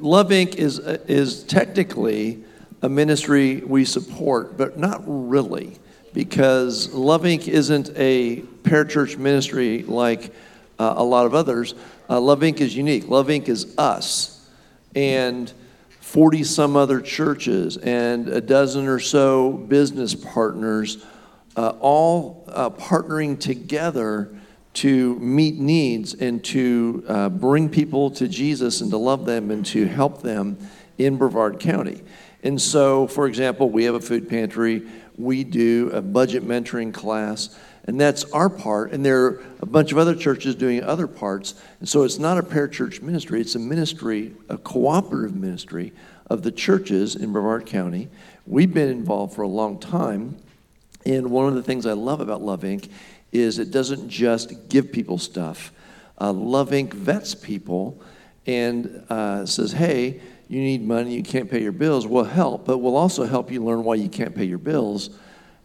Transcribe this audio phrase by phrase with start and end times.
[0.00, 0.54] Love Inc.
[0.56, 2.42] is, is technically
[2.82, 5.76] a ministry we support, but not really,
[6.12, 7.46] because Love Inc.
[7.48, 10.32] isn't a parachurch ministry like
[10.78, 11.74] uh, a lot of others.
[12.08, 12.60] Uh, Love Inc.
[12.60, 13.08] is unique.
[13.08, 13.48] Love Inc.
[13.48, 14.48] is us
[14.94, 15.52] and
[16.00, 21.04] 40 some other churches and a dozen or so business partners,
[21.56, 24.34] uh, all uh, partnering together
[24.72, 29.66] to meet needs and to uh, bring people to Jesus and to love them and
[29.66, 30.58] to help them
[30.98, 32.02] in Brevard County.
[32.42, 34.86] And so, for example, we have a food pantry,
[35.18, 38.92] we do a budget mentoring class, and that's our part.
[38.92, 41.54] And there are a bunch of other churches doing other parts.
[41.80, 45.92] And so it's not a parachurch ministry, it's a ministry, a cooperative ministry
[46.28, 48.08] of the churches in Brevard County.
[48.46, 50.36] We've been involved for a long time.
[51.04, 52.88] And one of the things I love about Love Inc.
[53.32, 55.72] is it doesn't just give people stuff.
[56.20, 56.92] Uh, Love Inc.
[56.92, 58.00] vets people
[58.46, 62.78] and uh, says, hey, you need money, you can't pay your bills, we'll help, but
[62.78, 65.10] we'll also help you learn why you can't pay your bills,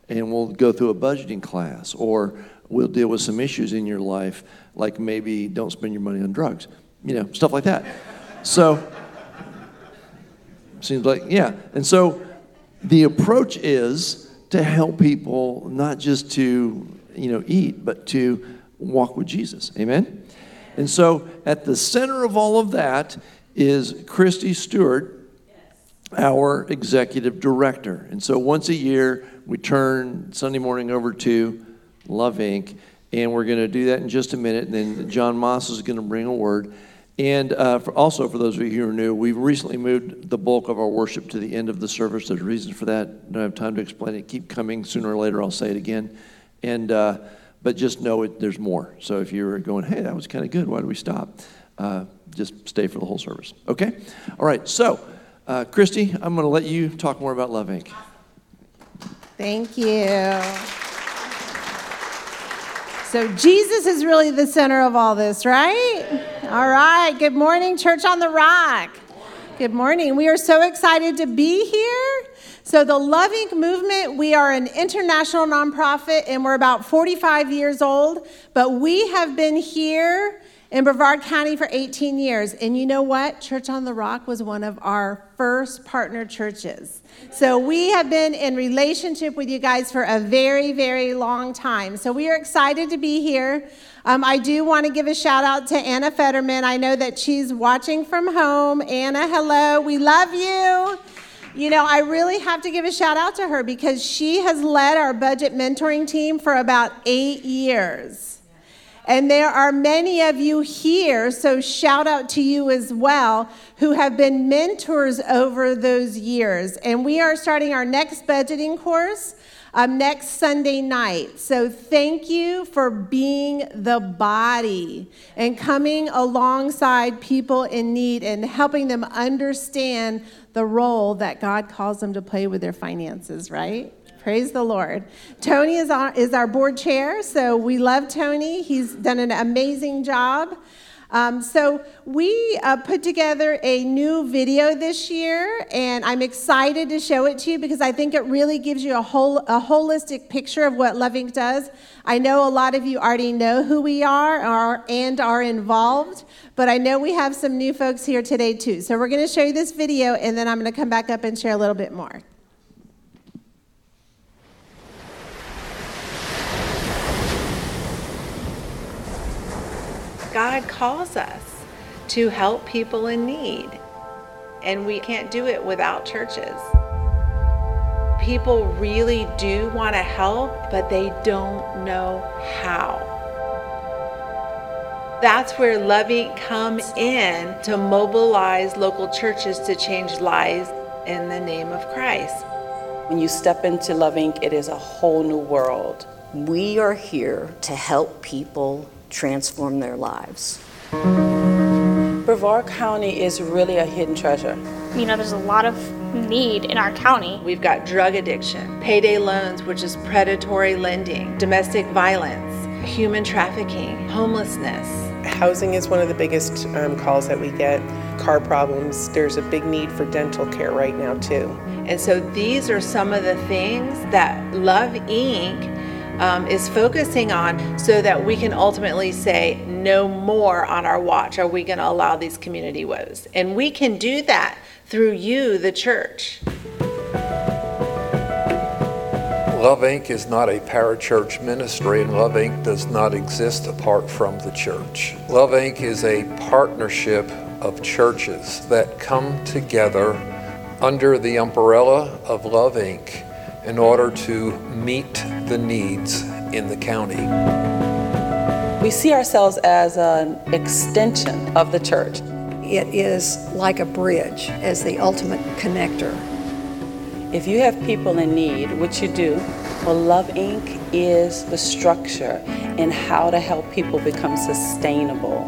[0.10, 2.36] and we'll go through a budgeting class, or
[2.70, 4.44] we'll deal with some issues in your life,
[4.76, 6.68] like maybe don't spend your money on drugs,
[7.04, 7.84] you know, stuff like that.
[8.44, 8.92] So,
[10.82, 11.54] seems like, yeah.
[11.74, 12.24] And so
[12.84, 16.88] the approach is to help people not just to,
[17.18, 19.72] you know, eat, but to walk with Jesus.
[19.80, 20.26] Amen?
[20.78, 23.18] And so at the center of all of that
[23.56, 25.30] is Christy Stewart,
[26.18, 28.08] our executive director.
[28.12, 31.66] And so once a year, we turn Sunday morning over to
[32.08, 32.78] Love Inc.,
[33.14, 34.66] and we're going to do that in just a minute.
[34.66, 36.74] And then John Moss is going to bring a word.
[37.18, 40.38] And uh, for also, for those of you who are new, we've recently moved the
[40.38, 42.28] bulk of our worship to the end of the service.
[42.28, 43.32] There's reasons for that.
[43.32, 44.28] Don't have time to explain it.
[44.28, 44.84] Keep coming.
[44.84, 46.18] Sooner or later, I'll say it again.
[46.66, 47.20] And uh,
[47.62, 48.40] but just know it.
[48.40, 48.96] There's more.
[49.00, 50.68] So if you're going, hey, that was kind of good.
[50.68, 51.40] Why do we stop?
[51.78, 53.54] Uh, just stay for the whole service.
[53.68, 53.96] Okay?
[54.40, 54.68] All right.
[54.68, 55.00] So,
[55.48, 57.92] uh, Christy, I'm going to let you talk more about Love Inc.
[59.38, 60.08] Thank you.
[63.12, 66.04] So, Jesus is really the center of all this, right?
[66.44, 67.16] All right.
[67.20, 68.90] Good morning, Church on the Rock.
[69.60, 70.16] Good morning.
[70.16, 72.35] We are so excited to be here.
[72.68, 73.56] So, the Love Inc.
[73.56, 79.36] movement, we are an international nonprofit and we're about 45 years old, but we have
[79.36, 82.56] been here in Brevard County for 18 years.
[82.56, 83.40] And you know what?
[83.40, 87.04] Church on the Rock was one of our first partner churches.
[87.32, 91.98] So we have been in relationship with you guys for a very, very long time.
[91.98, 93.70] So we are excited to be here.
[94.06, 96.64] Um, I do want to give a shout out to Anna Fetterman.
[96.64, 98.82] I know that she's watching from home.
[98.82, 99.82] Anna, hello.
[99.82, 100.98] We love you.
[101.56, 104.62] You know, I really have to give a shout out to her because she has
[104.62, 108.42] led our budget mentoring team for about eight years.
[109.08, 113.94] And there are many of you here, so shout out to you as well, who
[113.94, 116.76] have been mentors over those years.
[116.78, 119.36] And we are starting our next budgeting course
[119.76, 121.40] um, next Sunday night.
[121.40, 128.88] So thank you for being the body and coming alongside people in need and helping
[128.88, 130.26] them understand
[130.56, 133.94] the role that God calls them to play with their finances, right?
[134.24, 135.04] Praise the Lord.
[135.42, 138.64] Tony is our, is our board chair, so we love Tony.
[138.64, 140.58] He's done an amazing job.
[141.12, 147.00] Um, so, we uh, put together a new video this year, and I'm excited to
[147.00, 150.30] show it to you because I think it really gives you a, whole, a holistic
[150.30, 151.34] picture of what Love Inc.
[151.34, 151.70] does.
[152.06, 156.26] I know a lot of you already know who we are, are and are involved,
[156.56, 158.82] but I know we have some new folks here today too.
[158.82, 161.10] So, we're going to show you this video, and then I'm going to come back
[161.10, 162.22] up and share a little bit more.
[170.36, 171.64] God calls us
[172.10, 173.70] to help people in need,
[174.64, 176.60] and we can't do it without churches.
[178.20, 182.20] People really do want to help, but they don't know
[182.60, 183.00] how.
[185.22, 186.36] That's where Love Inc.
[186.36, 190.68] come in to mobilize local churches to change lives
[191.08, 192.46] in the name of Christ.
[193.08, 196.06] When you step into Love Inc., it is a whole new world.
[196.34, 200.60] We are here to help people transform their lives.
[202.26, 204.56] Brevard County is really a hidden treasure.
[204.96, 205.76] You know, there's a lot of
[206.14, 207.40] need in our county.
[207.44, 214.88] We've got drug addiction, payday loans, which is predatory lending, domestic violence, human trafficking, homelessness.
[215.26, 217.82] Housing is one of the biggest um, calls that we get.
[218.20, 219.10] Car problems.
[219.10, 221.50] There's a big need for dental care right now, too.
[221.88, 225.85] And so these are some of the things that Love Inc
[226.20, 231.40] um, is focusing on so that we can ultimately say no more on our watch
[231.40, 235.58] are we going to allow these community woes and we can do that through you
[235.58, 236.42] the church
[239.66, 240.12] Love Inc.
[240.12, 242.64] is not a parachurch ministry, and Love Inc.
[242.64, 245.16] does not exist apart from the church.
[245.28, 245.82] Love Inc.
[245.82, 247.28] is a partnership
[247.62, 250.14] of churches that come together
[250.82, 253.25] under the umbrella of Love Inc.
[253.66, 255.14] in order to meet
[255.48, 256.22] the needs
[256.54, 257.26] in the county.
[258.84, 262.22] We see ourselves as an extension of the church.
[262.64, 266.14] It is like a bridge as the ultimate connector.
[267.34, 269.36] If you have people in need, which you do,
[269.86, 270.80] well, Love Inc.
[270.94, 272.42] is the structure
[272.78, 275.44] in how to help people become sustainable.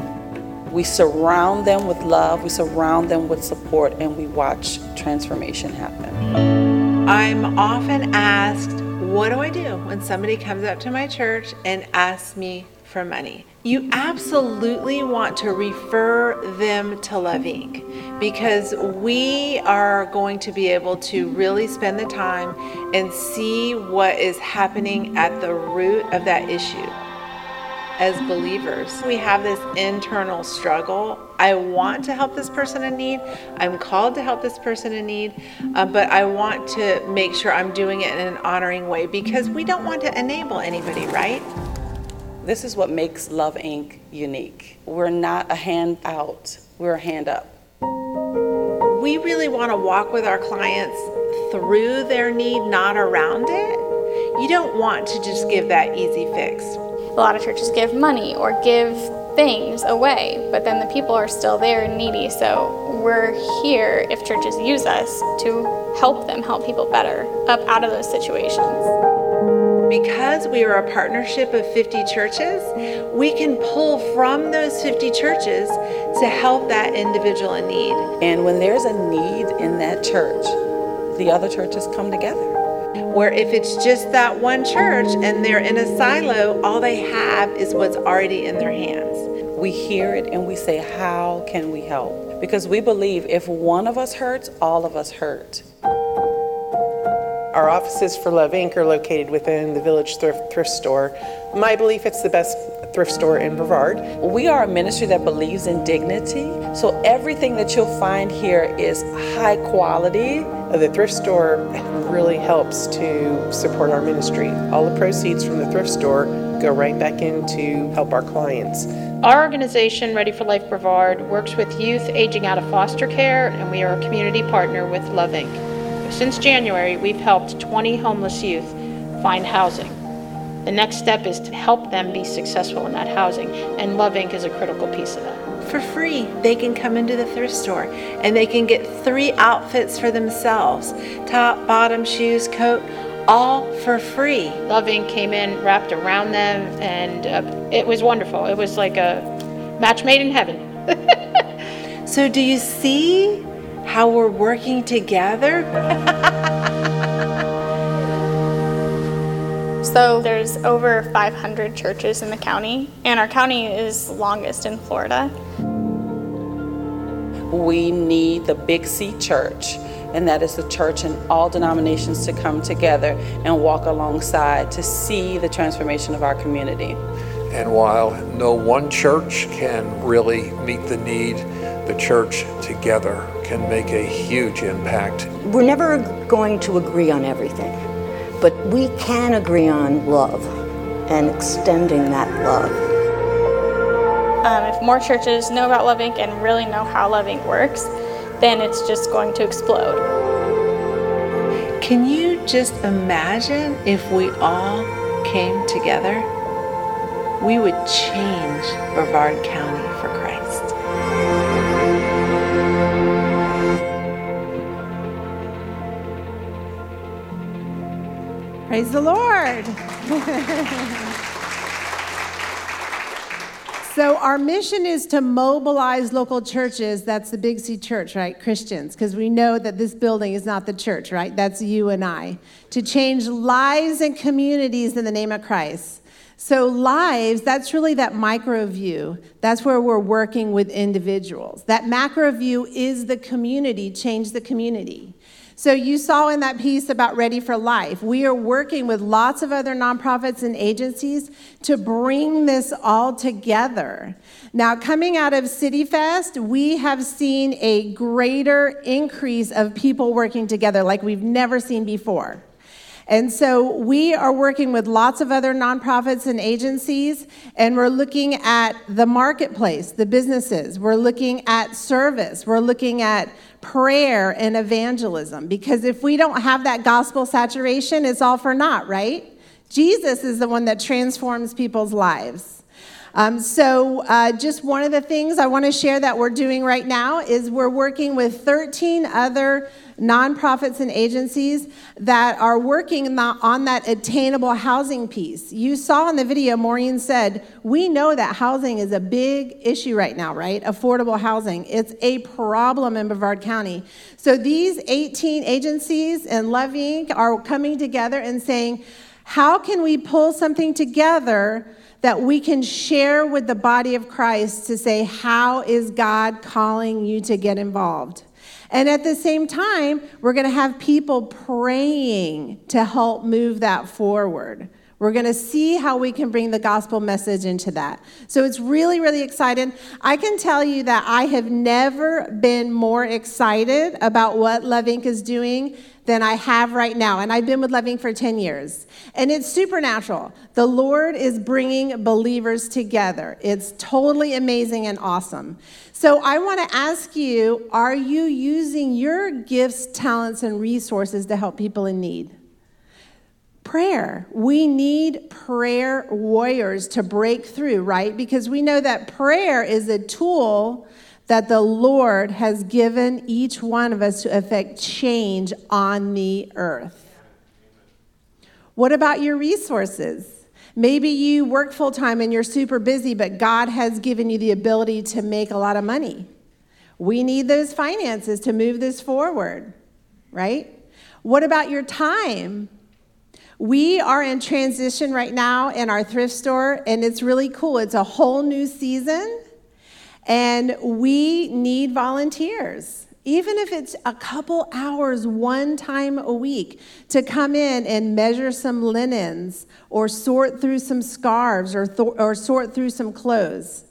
[0.72, 6.67] We surround them with love, we surround them with support, and we watch transformation happen.
[7.08, 11.88] I'm often asked, What do I do when somebody comes up to my church and
[11.94, 13.46] asks me for money?
[13.64, 18.20] You absolutely want to refer them to Love Inc.
[18.20, 22.54] because we are going to be able to really spend the time
[22.94, 26.92] and see what is happening at the root of that issue
[28.00, 29.02] as believers.
[29.06, 31.20] We have this internal struggle.
[31.40, 33.22] I want to help this person in need.
[33.58, 35.34] I'm called to help this person in need,
[35.76, 39.50] uh, but I want to make sure I'm doing it in an honoring way because
[39.50, 41.42] we don't want to enable anybody, right?
[42.46, 44.00] This is what makes Love Inc.
[44.12, 44.80] unique.
[44.86, 47.54] We're not a hand out, we're a hand up.
[49.02, 50.98] We really want to walk with our clients
[51.52, 53.80] through their need, not around it.
[54.42, 56.78] You don't want to just give that easy fix.
[57.18, 58.96] A lot of churches give money or give
[59.36, 62.30] things away, but then the people are still there and needy.
[62.30, 63.34] So we're
[63.64, 65.10] here if churches use us
[65.42, 68.62] to help them help people better up out of those situations.
[69.90, 72.62] Because we are a partnership of 50 churches,
[73.16, 75.70] we can pull from those 50 churches
[76.20, 77.96] to help that individual in need.
[78.22, 80.46] And when there's a need in that church,
[81.18, 82.57] the other churches come together.
[83.02, 87.50] Where if it's just that one church and they're in a silo, all they have
[87.52, 89.18] is what's already in their hands.
[89.58, 92.40] We hear it and we say, How can we help?
[92.40, 95.64] Because we believe if one of us hurts, all of us hurt.
[97.58, 98.78] Our offices for Love Inc.
[98.78, 101.18] are located within the Village Thrift, thrift Store.
[101.56, 102.56] My belief it's the best
[102.94, 103.98] thrift store in Brevard.
[104.22, 109.02] We are a ministry that believes in dignity, so everything that you'll find here is
[109.36, 110.42] high quality.
[110.78, 111.58] The thrift store
[112.12, 114.50] really helps to support our ministry.
[114.70, 116.26] All the proceeds from the thrift store
[116.62, 118.86] go right back in to help our clients.
[119.24, 123.72] Our organization, Ready for Life Brevard, works with youth aging out of foster care, and
[123.72, 125.77] we are a community partner with Love Inc.
[126.10, 128.70] Since January, we've helped 20 homeless youth
[129.22, 129.88] find housing.
[130.66, 133.50] The next step is to help them be successful in that housing,
[133.80, 134.34] and Love Inc.
[134.34, 135.70] is a critical piece of that.
[135.70, 137.84] For free, they can come into the thrift store
[138.24, 140.94] and they can get three outfits for themselves
[141.30, 142.82] top, bottom, shoes, coat,
[143.28, 144.50] all for free.
[144.68, 145.10] Love Inc.
[145.10, 148.46] came in, wrapped around them, and uh, it was wonderful.
[148.46, 149.22] It was like a
[149.80, 152.08] match made in heaven.
[152.08, 153.47] so, do you see
[153.88, 155.64] how we're working together?
[159.98, 164.78] So there's over 500 churches in the county, and our county is the longest in
[164.78, 165.28] Florida.
[167.52, 169.76] We need the Big C Church,
[170.14, 173.14] and that is the church in all denominations to come together
[173.44, 176.92] and walk alongside to see the transformation of our community.
[177.52, 181.38] And while no one church can really meet the need,
[181.88, 185.28] the church together can make a huge impact.
[185.46, 187.72] We're never going to agree on everything,
[188.42, 190.46] but we can agree on love
[191.10, 192.72] and extending that love.
[194.46, 196.20] Um, if more churches know about Love Inc.
[196.20, 197.46] and really know how Love Inc.
[197.48, 197.84] works,
[198.42, 199.98] then it's just going to explode.
[201.82, 204.84] Can you just imagine if we all
[205.24, 206.20] came together?
[207.42, 209.77] We would change Brevard County
[218.68, 219.66] Praise the Lord.
[223.96, 227.06] so, our mission is to mobilize local churches.
[227.06, 228.38] That's the Big C Church, right?
[228.38, 231.34] Christians, because we know that this building is not the church, right?
[231.34, 232.40] That's you and I.
[232.72, 236.02] To change lives and communities in the name of Christ.
[236.36, 239.18] So, lives, that's really that micro view.
[239.40, 241.64] That's where we're working with individuals.
[241.64, 245.14] That macro view is the community, change the community.
[245.60, 249.42] So, you saw in that piece about Ready for Life, we are working with lots
[249.42, 251.32] of other nonprofits and agencies
[251.64, 254.16] to bring this all together.
[254.54, 260.46] Now, coming out of City Fest, we have seen a greater increase of people working
[260.46, 262.44] together like we've never seen before.
[263.10, 268.36] And so we are working with lots of other nonprofits and agencies, and we're looking
[268.44, 270.78] at the marketplace, the businesses.
[270.78, 272.46] We're looking at service.
[272.46, 273.30] We're looking at
[273.68, 275.48] prayer and evangelism.
[275.48, 279.26] Because if we don't have that gospel saturation, it's all for naught, right?
[279.70, 282.64] Jesus is the one that transforms people's lives.
[283.14, 286.64] Um, so, uh, just one of the things I want to share that we're doing
[286.64, 289.70] right now is we're working with 13 other
[290.00, 295.52] nonprofits and agencies that are working on that attainable housing piece.
[295.52, 299.96] You saw in the video, Maureen said, we know that housing is a big issue
[299.96, 300.64] right now, right?
[300.64, 301.66] Affordable housing.
[301.66, 303.84] It's a problem in Brevard County.
[304.18, 307.12] So these 18 agencies and Love Inc.
[307.16, 308.84] are coming together and saying,
[309.24, 311.68] how can we pull something together
[312.02, 317.06] that we can share with the body of Christ to say, how is God calling
[317.06, 318.24] you to get involved?
[318.70, 323.88] And at the same time, we're going to have people praying to help move that
[323.88, 324.70] forward.
[325.00, 328.02] We're going to see how we can bring the gospel message into that.
[328.28, 329.74] So it's really, really exciting.
[330.02, 335.06] I can tell you that I have never been more excited about what Love Inc.
[335.06, 337.20] is doing than I have right now.
[337.20, 338.00] And I've been with Love Inc.
[338.00, 338.88] for 10 years.
[339.14, 340.34] And it's supernatural.
[340.56, 343.38] The Lord is bringing believers together.
[343.42, 345.58] It's totally amazing and awesome.
[345.92, 351.36] So I want to ask you are you using your gifts, talents, and resources to
[351.36, 352.34] help people in need?
[353.68, 354.26] prayer.
[354.32, 358.16] We need prayer warriors to break through, right?
[358.16, 360.88] Because we know that prayer is a tool
[361.28, 367.04] that the Lord has given each one of us to effect change on the earth.
[368.76, 370.46] What about your resources?
[370.76, 374.52] Maybe you work full time and you're super busy, but God has given you the
[374.52, 376.28] ability to make a lot of money.
[377.00, 379.74] We need those finances to move this forward,
[380.32, 380.68] right?
[381.24, 382.70] What about your time?
[383.60, 387.80] We are in transition right now in our thrift store, and it's really cool.
[387.80, 389.42] It's a whole new season,
[390.28, 393.08] and we need volunteers.
[393.24, 396.80] Even if it's a couple hours one time a week
[397.10, 402.36] to come in and measure some linens or sort through some scarves or, th- or
[402.36, 403.84] sort through some clothes.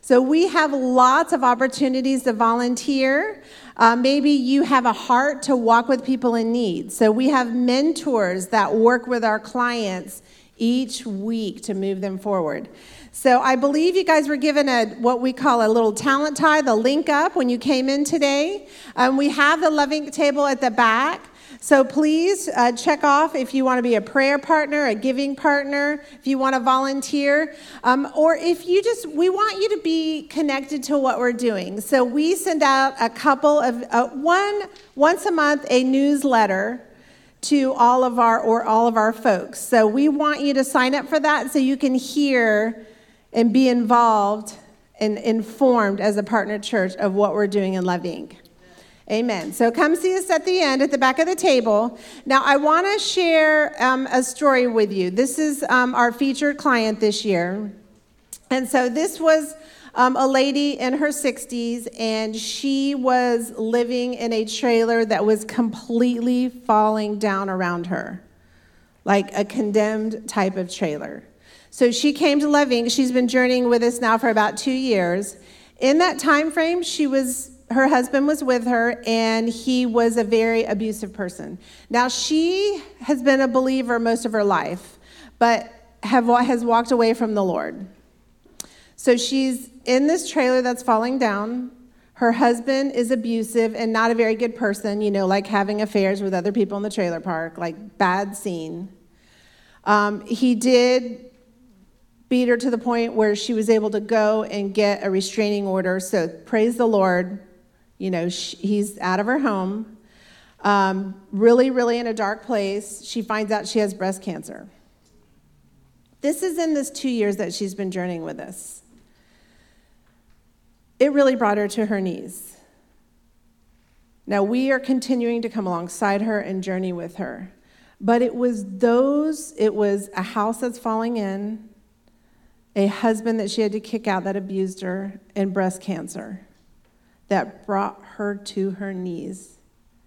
[0.00, 3.42] So we have lots of opportunities to volunteer.
[3.76, 6.92] Uh, maybe you have a heart to walk with people in need.
[6.92, 10.22] So we have mentors that work with our clients
[10.56, 12.68] each week to move them forward.
[13.16, 16.62] So I believe you guys were given a what we call a little talent tie,
[16.62, 18.66] the link up when you came in today.
[18.96, 20.12] Um, we have the Love Inc.
[20.12, 21.24] table at the back.
[21.60, 25.36] So please uh, check off if you want to be a prayer partner, a giving
[25.36, 27.54] partner, if you want to volunteer,
[27.84, 31.80] um, or if you just, we want you to be connected to what we're doing.
[31.80, 34.62] So we send out a couple of, uh, one,
[34.96, 36.84] once a month, a newsletter
[37.42, 39.60] to all of our or all of our folks.
[39.60, 42.88] So we want you to sign up for that so you can hear
[43.34, 44.54] and be involved
[45.00, 48.36] and informed as a partner church of what we're doing in Love Inc.
[49.10, 49.52] Amen.
[49.52, 51.98] So come see us at the end at the back of the table.
[52.24, 55.10] Now, I want to share um, a story with you.
[55.10, 57.70] This is um, our featured client this year.
[58.48, 59.56] And so this was
[59.94, 65.44] um, a lady in her 60s, and she was living in a trailer that was
[65.44, 68.22] completely falling down around her,
[69.04, 71.24] like a condemned type of trailer.
[71.74, 72.88] So she came to Loving.
[72.88, 75.36] She's been journeying with us now for about two years.
[75.80, 80.22] In that time frame, she was her husband was with her and he was a
[80.22, 81.58] very abusive person.
[81.90, 85.00] Now, she has been a believer most of her life,
[85.40, 85.68] but
[86.04, 87.88] have, has walked away from the Lord.
[88.94, 91.72] So she's in this trailer that's falling down.
[92.12, 96.22] Her husband is abusive and not a very good person, you know, like having affairs
[96.22, 98.92] with other people in the trailer park, like bad scene.
[99.82, 101.32] Um, he did
[102.28, 105.66] beat her to the point where she was able to go and get a restraining
[105.66, 106.00] order.
[106.00, 107.40] So praise the Lord.
[107.98, 109.96] You know, she, he's out of her home,
[110.60, 113.04] um, really, really in a dark place.
[113.04, 114.68] She finds out she has breast cancer.
[116.20, 118.82] This is in this two years that she's been journeying with us.
[120.98, 122.56] It really brought her to her knees.
[124.26, 127.52] Now, we are continuing to come alongside her and journey with her.
[128.00, 131.68] But it was those, it was a house that's falling in,
[132.76, 136.46] a husband that she had to kick out that abused her, and breast cancer
[137.28, 139.58] that brought her to her knees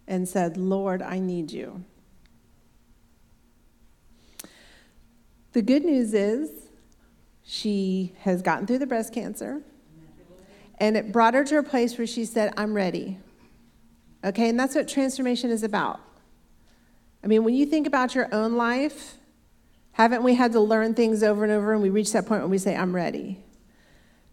[0.07, 1.83] and said, Lord, I need you.
[5.53, 6.51] The good news is
[7.43, 9.62] she has gotten through the breast cancer,
[10.79, 13.17] and it brought her to a place where she said, I'm ready.
[14.24, 16.00] Okay, and that's what transformation is about.
[17.24, 19.15] I mean, when you think about your own life,
[19.98, 22.51] haven't we had to learn things over and over and we reach that point when
[22.51, 23.44] we say, I'm ready?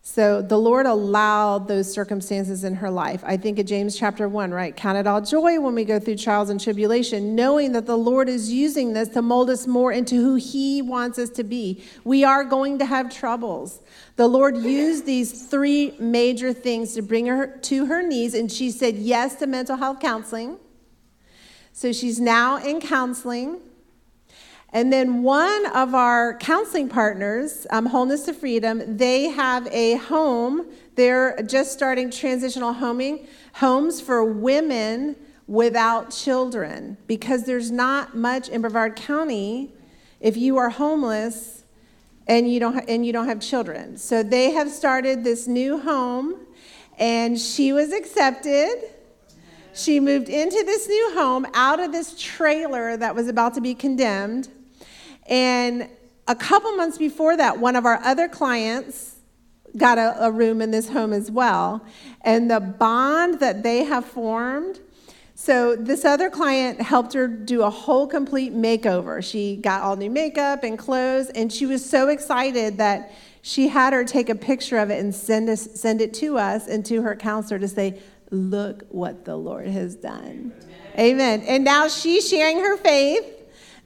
[0.03, 3.23] So the Lord allowed those circumstances in her life.
[3.25, 4.77] I think of James chapter 1, right?
[4.77, 8.29] Count it all joy when we go through trials and tribulation, knowing that the Lord
[8.29, 11.83] is using this to mold us more into who He wants us to be.
[12.05, 13.81] We are going to have troubles.
[14.17, 18.71] The Lord used these three major things to bring her to her knees, and she
[18.71, 20.59] said yes to mental health counseling.
[21.73, 23.61] So she's now in counseling.
[24.75, 30.67] And then one of our counseling partners, um, Wholeness to Freedom, they have a home.
[30.97, 35.15] They're just starting transitional homing homes for women
[35.47, 39.73] without children because there's not much in Brevard County
[40.21, 41.63] if you are homeless
[42.27, 43.97] and you don't ha- and you don't have children.
[43.97, 46.35] So they have started this new home
[46.99, 48.91] and she was accepted.
[49.73, 53.75] She moved into this new home out of this trailer that was about to be
[53.75, 54.49] condemned.
[55.27, 55.89] And
[56.29, 59.17] a couple months before that, one of our other clients
[59.77, 61.85] got a, a, room in this home as well.
[62.23, 64.81] And the bond that they have formed,
[65.35, 69.23] so this other client helped her do a whole complete makeover.
[69.23, 73.13] She got all new makeup and clothes, and she was so excited that
[73.43, 76.69] she had her take a picture of it and send, us, send it to us
[76.69, 78.01] and to her counselor to say,
[78.31, 80.53] Look what the Lord has done.
[80.99, 80.99] Amen.
[80.99, 81.43] Amen.
[81.43, 83.34] And now she's sharing her faith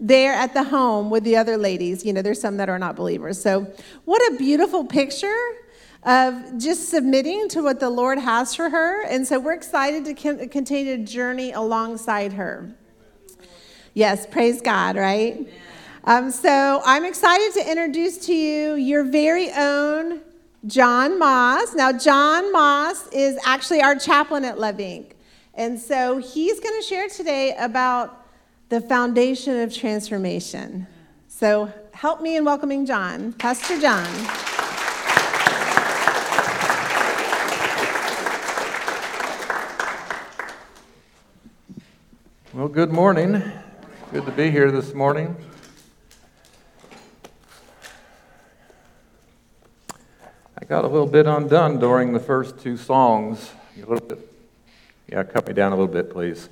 [0.00, 2.04] there at the home with the other ladies.
[2.04, 3.40] You know, there's some that are not believers.
[3.40, 3.72] So,
[4.04, 5.36] what a beautiful picture
[6.04, 9.02] of just submitting to what the Lord has for her.
[9.04, 12.74] And so, we're excited to continue to journey alongside her.
[13.94, 15.48] Yes, praise God, right?
[16.04, 20.20] Um, so, I'm excited to introduce to you your very own
[20.66, 21.74] John Moss.
[21.74, 25.12] Now, John Moss is actually our chaplain at Love Inc.
[25.58, 28.17] And so he's going to share today about
[28.68, 30.86] the foundation of transformation.
[31.26, 34.06] So help me in welcoming John, Pastor John.
[42.52, 43.42] Well, good morning.
[44.12, 45.34] Good to be here this morning.
[50.60, 53.50] I got a little bit undone during the first two songs.
[53.76, 54.30] A little bit.
[55.06, 56.50] Yeah, cut me down a little bit, please.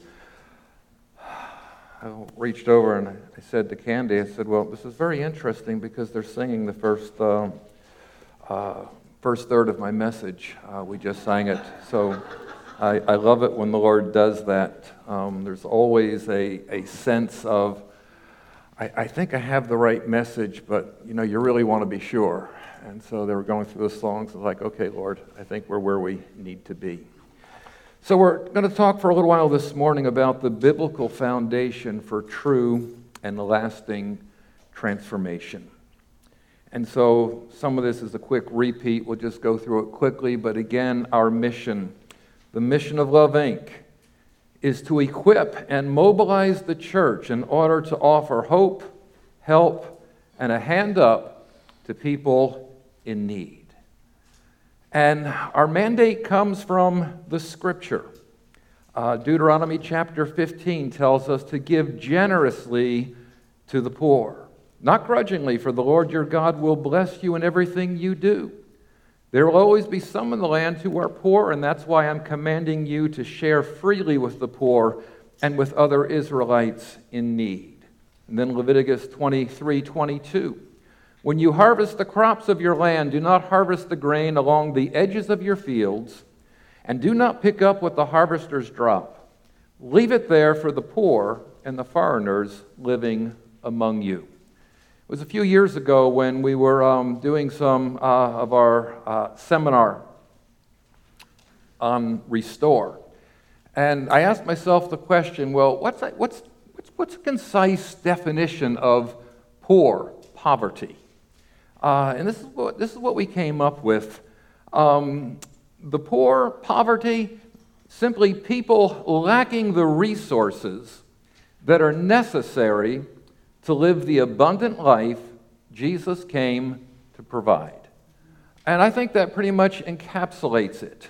[2.06, 5.80] I reached over and I said to Candy, I said, Well, this is very interesting
[5.80, 7.50] because they're singing the first, uh,
[8.48, 8.84] uh,
[9.22, 10.54] first third of my message.
[10.68, 11.58] Uh, we just sang it.
[11.90, 12.22] So
[12.78, 14.84] I, I, love it when the Lord does that.
[15.08, 17.82] Um, there's always a, a sense of,
[18.78, 21.86] I, I think I have the right message, but you know, you really want to
[21.86, 22.50] be sure.
[22.84, 24.30] And so they were going through the songs.
[24.30, 27.04] I was like, okay, Lord, I think we're where we need to be.
[28.06, 32.00] So, we're going to talk for a little while this morning about the biblical foundation
[32.00, 34.18] for true and lasting
[34.72, 35.68] transformation.
[36.70, 39.04] And so, some of this is a quick repeat.
[39.04, 40.36] We'll just go through it quickly.
[40.36, 41.92] But again, our mission,
[42.52, 43.70] the mission of Love Inc.,
[44.62, 48.84] is to equip and mobilize the church in order to offer hope,
[49.40, 50.00] help,
[50.38, 51.48] and a hand up
[51.86, 52.72] to people
[53.04, 53.55] in need.
[54.92, 58.06] And our mandate comes from the scripture.
[58.94, 63.14] Uh, Deuteronomy chapter 15 tells us to give generously
[63.66, 64.48] to the poor,
[64.80, 68.52] not grudgingly, for the Lord your God will bless you in everything you do.
[69.32, 72.20] There will always be some in the land who are poor, and that's why I'm
[72.20, 75.02] commanding you to share freely with the poor
[75.42, 77.84] and with other Israelites in need.
[78.28, 80.65] And then Leviticus 23 22.
[81.26, 84.94] When you harvest the crops of your land, do not harvest the grain along the
[84.94, 86.22] edges of your fields,
[86.84, 89.28] and do not pick up what the harvesters drop.
[89.80, 93.34] Leave it there for the poor and the foreigners living
[93.64, 94.18] among you.
[94.18, 98.94] It was a few years ago when we were um, doing some uh, of our
[99.04, 100.02] uh, seminar
[101.80, 103.00] on Restore.
[103.74, 109.16] And I asked myself the question well, what's, what's, what's, what's a concise definition of
[109.60, 110.96] poor, poverty?
[111.82, 114.20] Uh, and this is, what, this is what we came up with.
[114.72, 115.38] Um,
[115.82, 117.38] the poor, poverty,
[117.88, 121.02] simply people lacking the resources
[121.64, 123.04] that are necessary
[123.62, 125.20] to live the abundant life
[125.72, 127.72] Jesus came to provide.
[128.64, 131.08] And I think that pretty much encapsulates it.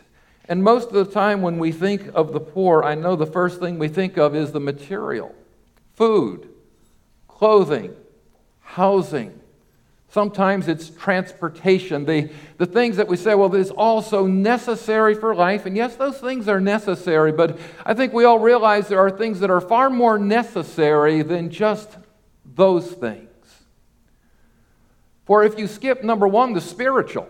[0.48, 3.61] And most of the time, when we think of the poor, I know the first
[3.61, 5.35] thing we think of is the material
[5.94, 6.48] food,
[7.26, 7.94] clothing,
[8.61, 9.40] housing.
[10.16, 15.35] Sometimes it's transportation, the, the things that we say, well, this is also necessary for
[15.35, 15.66] life.
[15.66, 19.40] And yes, those things are necessary, but I think we all realize there are things
[19.40, 21.98] that are far more necessary than just
[22.46, 23.29] those things.
[25.26, 27.29] For if you skip number one, the spiritual,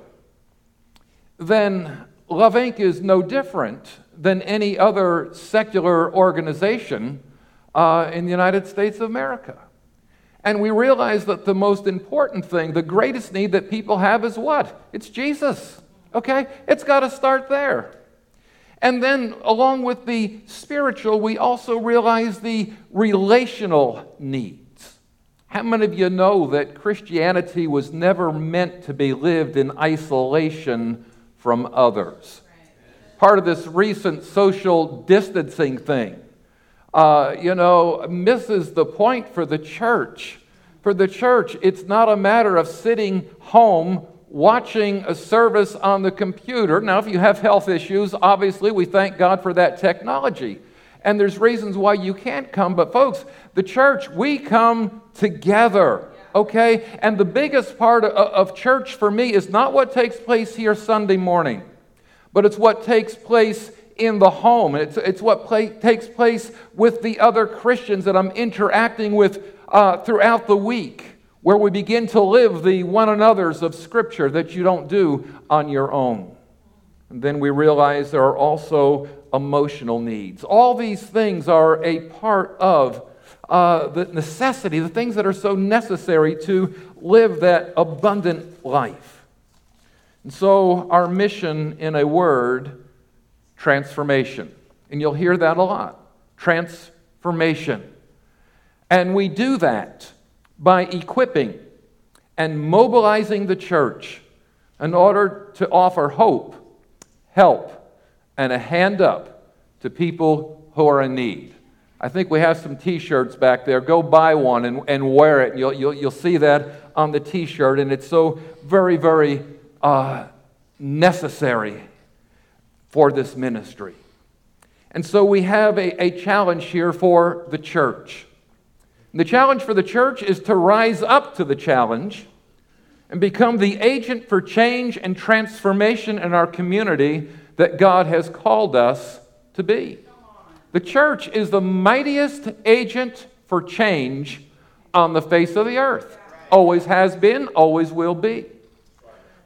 [1.38, 2.78] then Love Inc.
[2.78, 7.20] is no different than any other secular organization
[7.74, 9.58] uh, in the United States of America.
[10.46, 14.38] And we realize that the most important thing, the greatest need that people have is
[14.38, 14.80] what?
[14.92, 15.82] It's Jesus.
[16.14, 16.46] Okay?
[16.68, 17.92] It's got to start there.
[18.80, 24.98] And then, along with the spiritual, we also realize the relational needs.
[25.48, 31.04] How many of you know that Christianity was never meant to be lived in isolation
[31.38, 32.42] from others.
[33.18, 36.20] Part of this recent social distancing thing,
[36.96, 40.40] uh, you know, misses the point for the church.
[40.80, 46.10] For the church, it's not a matter of sitting home watching a service on the
[46.10, 46.80] computer.
[46.80, 50.58] Now, if you have health issues, obviously we thank God for that technology.
[51.02, 52.74] And there's reasons why you can't come.
[52.74, 56.84] But, folks, the church, we come together okay?
[57.00, 61.16] And the biggest part of church for me is not what takes place here Sunday
[61.16, 61.62] morning,
[62.34, 64.74] but it's what takes place in the home.
[64.74, 69.98] It's, it's what play, takes place with the other Christians that I'm interacting with uh,
[69.98, 71.04] throughout the week,
[71.42, 75.68] where we begin to live the one another's of Scripture that you don't do on
[75.68, 76.36] your own.
[77.10, 80.44] And then we realize there are also emotional needs.
[80.44, 83.08] All these things are a part of
[83.48, 89.24] uh, the necessity, the things that are so necessary to live that abundant life.
[90.24, 92.85] And so, our mission, in a word,
[93.56, 94.54] transformation.
[94.90, 96.00] And you'll hear that a lot
[96.36, 97.92] transformation.
[98.90, 100.12] And we do that
[100.58, 101.58] by equipping
[102.36, 104.20] and mobilizing the church
[104.78, 106.54] in order to offer hope,
[107.30, 107.72] help,
[108.36, 111.54] and a hand up to people who are in need.
[111.98, 113.80] I think we have some t shirts back there.
[113.80, 115.56] Go buy one and, and wear it.
[115.56, 119.42] You'll, you'll, you'll see that on the t shirt, and it's so very, very
[119.82, 120.26] uh,
[120.78, 121.82] necessary
[122.96, 123.94] for this ministry.
[124.90, 128.24] And so we have a, a challenge here for the church.
[129.12, 132.24] And the challenge for the church is to rise up to the challenge
[133.10, 138.74] and become the agent for change and transformation in our community that God has called
[138.74, 139.20] us
[139.52, 139.98] to be.
[140.72, 144.40] The church is the mightiest agent for change
[144.94, 146.16] on the face of the earth.
[146.50, 148.46] Always has been, always will be.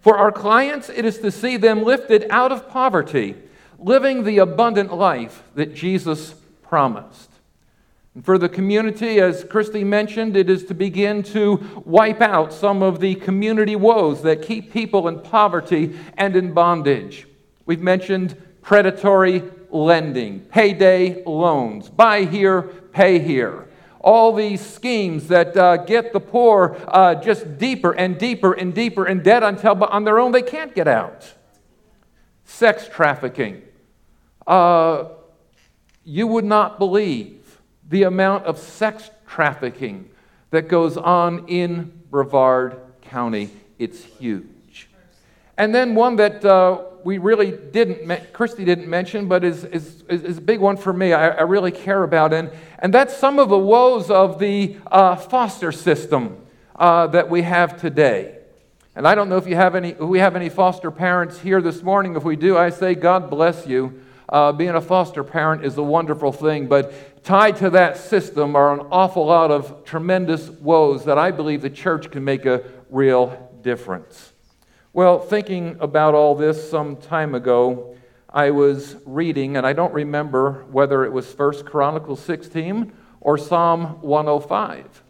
[0.00, 3.36] For our clients, it is to see them lifted out of poverty,
[3.78, 7.30] living the abundant life that Jesus promised.
[8.14, 12.82] And for the community, as Christy mentioned, it is to begin to wipe out some
[12.82, 17.26] of the community woes that keep people in poverty and in bondage.
[17.66, 23.68] We've mentioned predatory lending, payday loans, buy here, pay here.
[24.00, 29.06] All these schemes that uh, get the poor uh, just deeper and deeper and deeper
[29.06, 31.32] in debt until but on their own they can't get out.
[32.44, 33.62] Sex trafficking.
[34.46, 35.04] Uh,
[36.04, 40.08] you would not believe the amount of sex trafficking
[40.50, 43.50] that goes on in Brevard County.
[43.78, 44.88] It's huge.
[45.56, 50.38] And then one that uh, we really didn't, Christy didn't mention, but is, is, is
[50.38, 51.12] a big one for me.
[51.12, 52.32] I, I, really care about.
[52.32, 56.38] And, and that's some of the woes of the uh, foster system
[56.76, 58.38] uh, that we have today.
[58.96, 61.82] And I don't know if you have any, we have any foster parents here this
[61.82, 62.16] morning.
[62.16, 64.02] If we do, I say, God bless you.
[64.28, 68.72] Uh, being a foster parent is a wonderful thing, but tied to that system are
[68.72, 73.50] an awful lot of tremendous woes that I believe the church can make a real
[73.62, 74.29] difference.
[74.92, 77.96] Well, thinking about all this some time ago,
[78.28, 84.00] I was reading, and I don't remember whether it was First Chronicles 16 or Psalm
[84.00, 85.02] 105.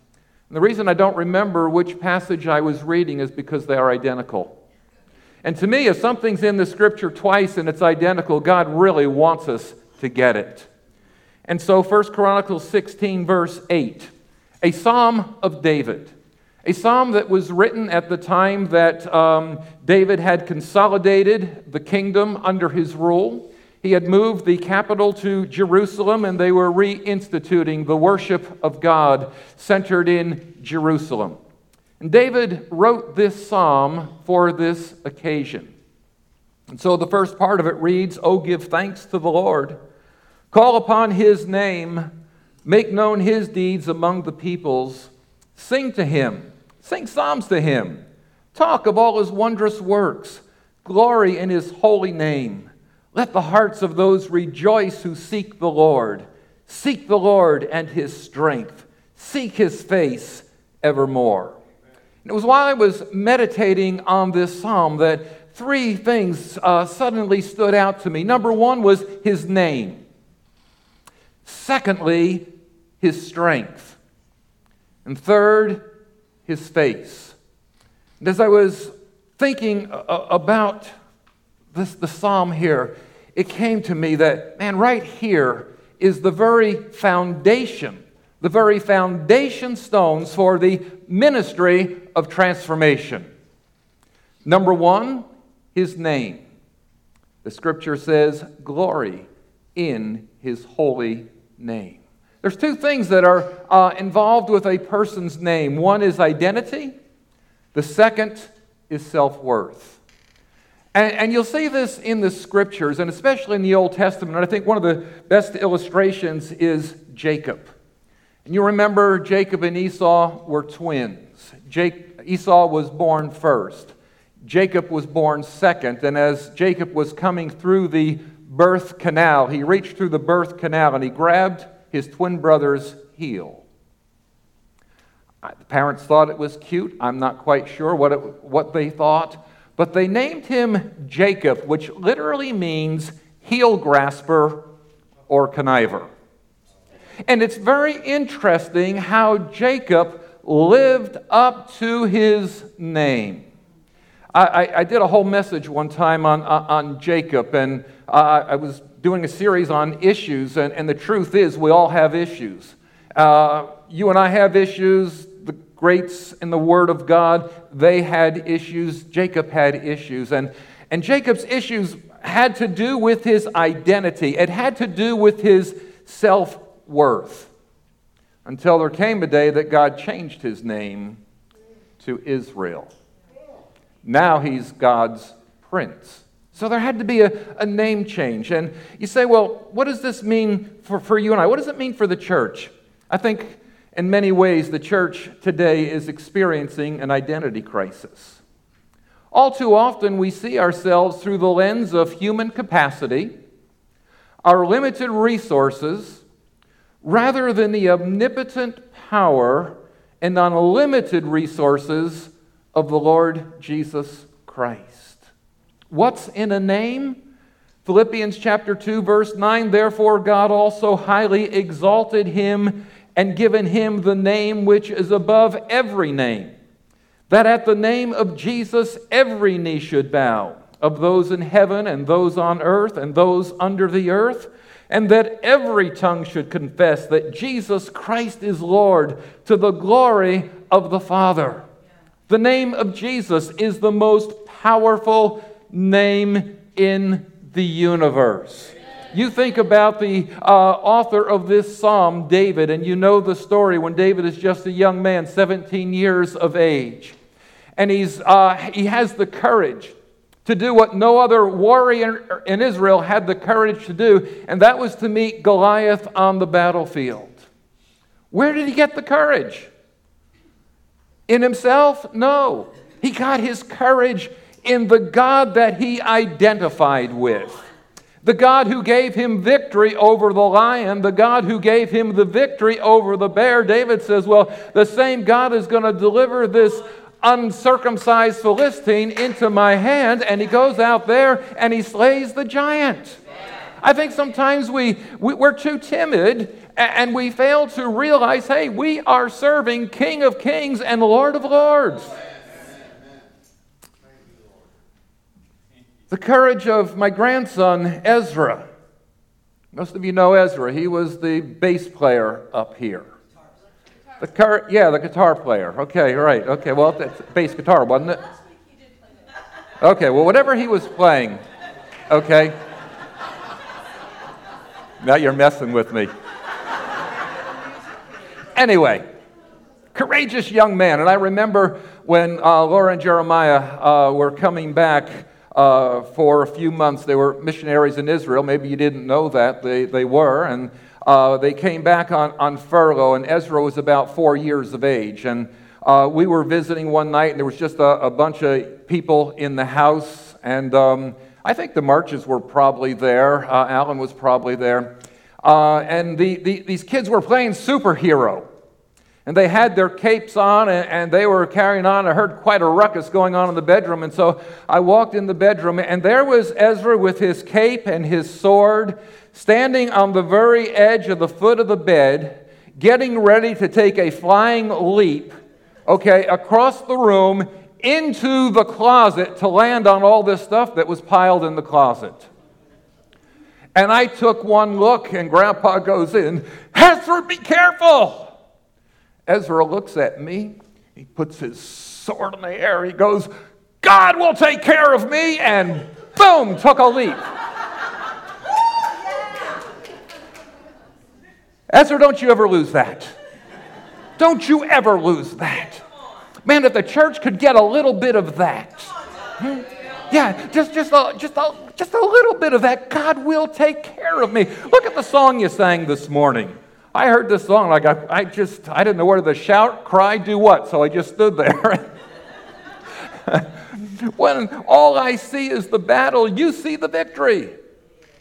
[0.48, 3.90] And the reason I don't remember which passage I was reading is because they are
[3.90, 4.62] identical.
[5.44, 9.48] And to me, if something's in the scripture twice and it's identical, God really wants
[9.48, 10.68] us to get it.
[11.46, 14.10] And so, First Chronicles 16, verse 8,
[14.62, 16.10] a psalm of David.
[16.66, 22.36] A psalm that was written at the time that um, David had consolidated the kingdom
[22.44, 23.50] under his rule.
[23.82, 29.32] He had moved the capital to Jerusalem, and they were reinstituting the worship of God
[29.56, 31.38] centered in Jerusalem.
[31.98, 35.74] And David wrote this psalm for this occasion.
[36.68, 39.78] And so the first part of it reads, Oh, give thanks to the Lord,
[40.50, 42.10] call upon his name,
[42.66, 45.08] make known his deeds among the peoples,
[45.54, 46.49] sing to him,
[46.80, 48.04] sing psalms to him,
[48.54, 50.40] talk of all his wondrous works,
[50.84, 52.70] glory in his holy name.
[53.12, 56.26] Let the hearts of those rejoice who seek the Lord.
[56.66, 58.86] Seek the Lord and his strength.
[59.16, 60.44] Seek his face
[60.82, 61.56] evermore.
[62.22, 67.40] And it was while I was meditating on this psalm that three things uh, suddenly
[67.40, 68.24] stood out to me.
[68.24, 70.06] Number one was his name,
[71.44, 72.46] secondly,
[72.98, 73.96] his strength,
[75.04, 75.89] and third,
[76.50, 77.34] his face.
[78.18, 78.90] And as I was
[79.38, 80.90] thinking about
[81.72, 82.96] this, the psalm here,
[83.34, 85.68] it came to me that, man, right here
[86.00, 88.04] is the very foundation,
[88.40, 93.24] the very foundation stones for the ministry of transformation.
[94.44, 95.24] Number one,
[95.74, 96.44] his name.
[97.44, 99.26] The scripture says, glory
[99.76, 101.99] in his holy name.
[102.42, 106.92] There's two things that are uh, involved with a person's name one is identity,
[107.74, 108.40] the second
[108.88, 109.98] is self worth.
[110.92, 114.36] And, and, you'll see this in the scriptures, and especially in the Old Testament.
[114.36, 117.68] And I think one of the best illustrations is Jacob.
[118.44, 121.52] And you remember Jacob and Esau were twins.
[121.68, 123.94] Jake, Esau was born first,
[124.44, 126.02] Jacob was born second.
[126.02, 130.96] And as Jacob was coming through the birth canal, he reached through the birth canal
[130.96, 133.64] and he grabbed his twin brother's heel.
[135.42, 136.96] The parents thought it was cute.
[137.00, 139.46] I'm not quite sure what, it, what they thought.
[139.76, 144.68] But they named him Jacob, which literally means heel grasper
[145.28, 146.08] or conniver.
[147.26, 153.46] And it's very interesting how Jacob lived up to his name.
[154.34, 159.24] I, I, did a whole message one time on, on Jacob, and I was doing
[159.24, 162.74] a series on issues, and, and the truth is, we all have issues.
[163.16, 168.48] Uh, you and I have issues, the greats in the Word of God, they had
[168.48, 169.02] issues.
[169.02, 170.32] Jacob had issues.
[170.32, 170.52] And,
[170.90, 175.74] and Jacob's issues had to do with his identity, it had to do with his
[176.04, 177.48] self worth.
[178.44, 181.18] Until there came a day that God changed his name
[182.00, 182.88] to Israel.
[184.02, 185.34] Now he's God's
[185.68, 186.24] prince.
[186.60, 188.50] So there had to be a, a name change.
[188.50, 191.46] And you say, well, what does this mean for, for you and I?
[191.46, 192.68] What does it mean for the church?
[193.10, 193.58] I think
[193.96, 198.42] in many ways, the church today is experiencing an identity crisis.
[199.32, 203.38] All too often, we see ourselves through the lens of human capacity,
[204.44, 206.24] our limited resources,
[207.02, 209.78] rather than the omnipotent power
[210.20, 212.28] and unlimited resources
[212.74, 215.19] of the Lord Jesus Christ.
[215.90, 217.16] What's in a name?
[217.84, 224.14] Philippians chapter 2 verse 9 therefore God also highly exalted him and given him the
[224.14, 226.54] name which is above every name,
[227.28, 232.06] that at the name of Jesus every knee should bow, of those in heaven and
[232.06, 234.48] those on earth and those under the earth,
[234.88, 240.90] and that every tongue should confess that Jesus Christ is Lord to the glory of
[240.90, 241.64] the Father.
[242.28, 248.72] The name of Jesus is the most powerful name in the universe.
[249.12, 253.76] You think about the uh, author of this psalm, David, and you know the story
[253.76, 257.14] when David is just a young man, 17 years of age.
[257.76, 259.90] And he's, uh, he has the courage
[260.44, 264.78] to do what no other warrior in Israel had the courage to do, and that
[264.78, 267.28] was to meet Goliath on the battlefield.
[268.30, 269.68] Where did he get the courage?
[271.26, 272.14] In himself?
[272.14, 272.72] No.
[273.02, 274.30] He got his courage
[274.70, 277.64] in the God that he identified with.
[278.22, 282.24] The God who gave him victory over the lion, the God who gave him the
[282.24, 286.80] victory over the bear, David says, Well, the same God is going to deliver this
[287.22, 290.22] uncircumcised Philistine into my hand.
[290.22, 293.16] And he goes out there and he slays the giant.
[293.82, 299.00] I think sometimes we, we, are too timid and we fail to realize hey, we
[299.00, 302.06] are serving King of Kings and Lord of Lords.
[306.10, 308.66] The courage of my grandson, Ezra.
[309.70, 310.72] Most of you know Ezra.
[310.72, 313.06] He was the bass player up here.
[314.20, 315.72] The car, yeah, the guitar player.
[315.82, 316.42] Okay, right.
[316.42, 318.20] Okay, well, that's bass guitar, wasn't it?
[319.80, 321.38] Okay, well, whatever he was playing,
[322.10, 322.52] okay.
[325.04, 326.08] Now you're messing with me.
[328.56, 329.08] Anyway,
[329.94, 330.98] courageous young man.
[330.98, 335.08] And I remember when uh, Laura and Jeremiah uh, were coming back
[335.54, 337.04] uh, for a few months.
[337.04, 338.42] They were missionaries in Israel.
[338.42, 339.62] Maybe you didn't know that.
[339.62, 340.44] They, they were.
[340.44, 340.70] And
[341.06, 345.24] uh, they came back on, on furlough, and Ezra was about four years of age.
[345.24, 345.48] And
[345.82, 349.30] uh, we were visiting one night, and there was just a, a bunch of people
[349.32, 350.34] in the house.
[350.42, 353.50] And um, I think the Marches were probably there.
[353.50, 354.98] Uh, Alan was probably there.
[355.42, 358.46] Uh, and the, the, these kids were playing superhero.
[359.30, 362.04] And they had their capes on and, they were carrying on.
[362.04, 364.02] I heard quite a ruckus going on in the bedroom.
[364.02, 368.04] And so I walked in the bedroom, and there was Ezra with his cape and
[368.04, 368.98] his sword
[369.32, 373.98] standing on the very edge of the foot of the bed, getting ready to take
[373.98, 375.32] a flying leap,
[375.86, 381.00] okay, across the room into the closet to land on all this stuff that was
[381.00, 382.26] piled in the closet.
[383.76, 388.26] And I took one look, and Grandpa goes in, Ezra, be careful!
[389.26, 390.56] Ezra looks at me,
[390.94, 393.28] he puts his sword in the air, he goes,
[393.80, 397.16] God will take care of me, and boom, took a leap.
[401.72, 403.08] Ezra, don't you ever lose that.
[404.18, 405.82] Don't you ever lose that.
[406.44, 408.82] Man, if the church could get a little bit of that.
[410.12, 412.90] Yeah, just, just, a, just, a, just a little bit of that.
[412.90, 414.46] God will take care of me.
[414.72, 416.58] Look at the song you sang this morning.
[416.94, 420.18] I heard this song, like I, I just, I didn't know whether to shout, cry,
[420.18, 421.94] do what, so I just stood there.
[424.16, 427.56] when all I see is the battle, you see the victory.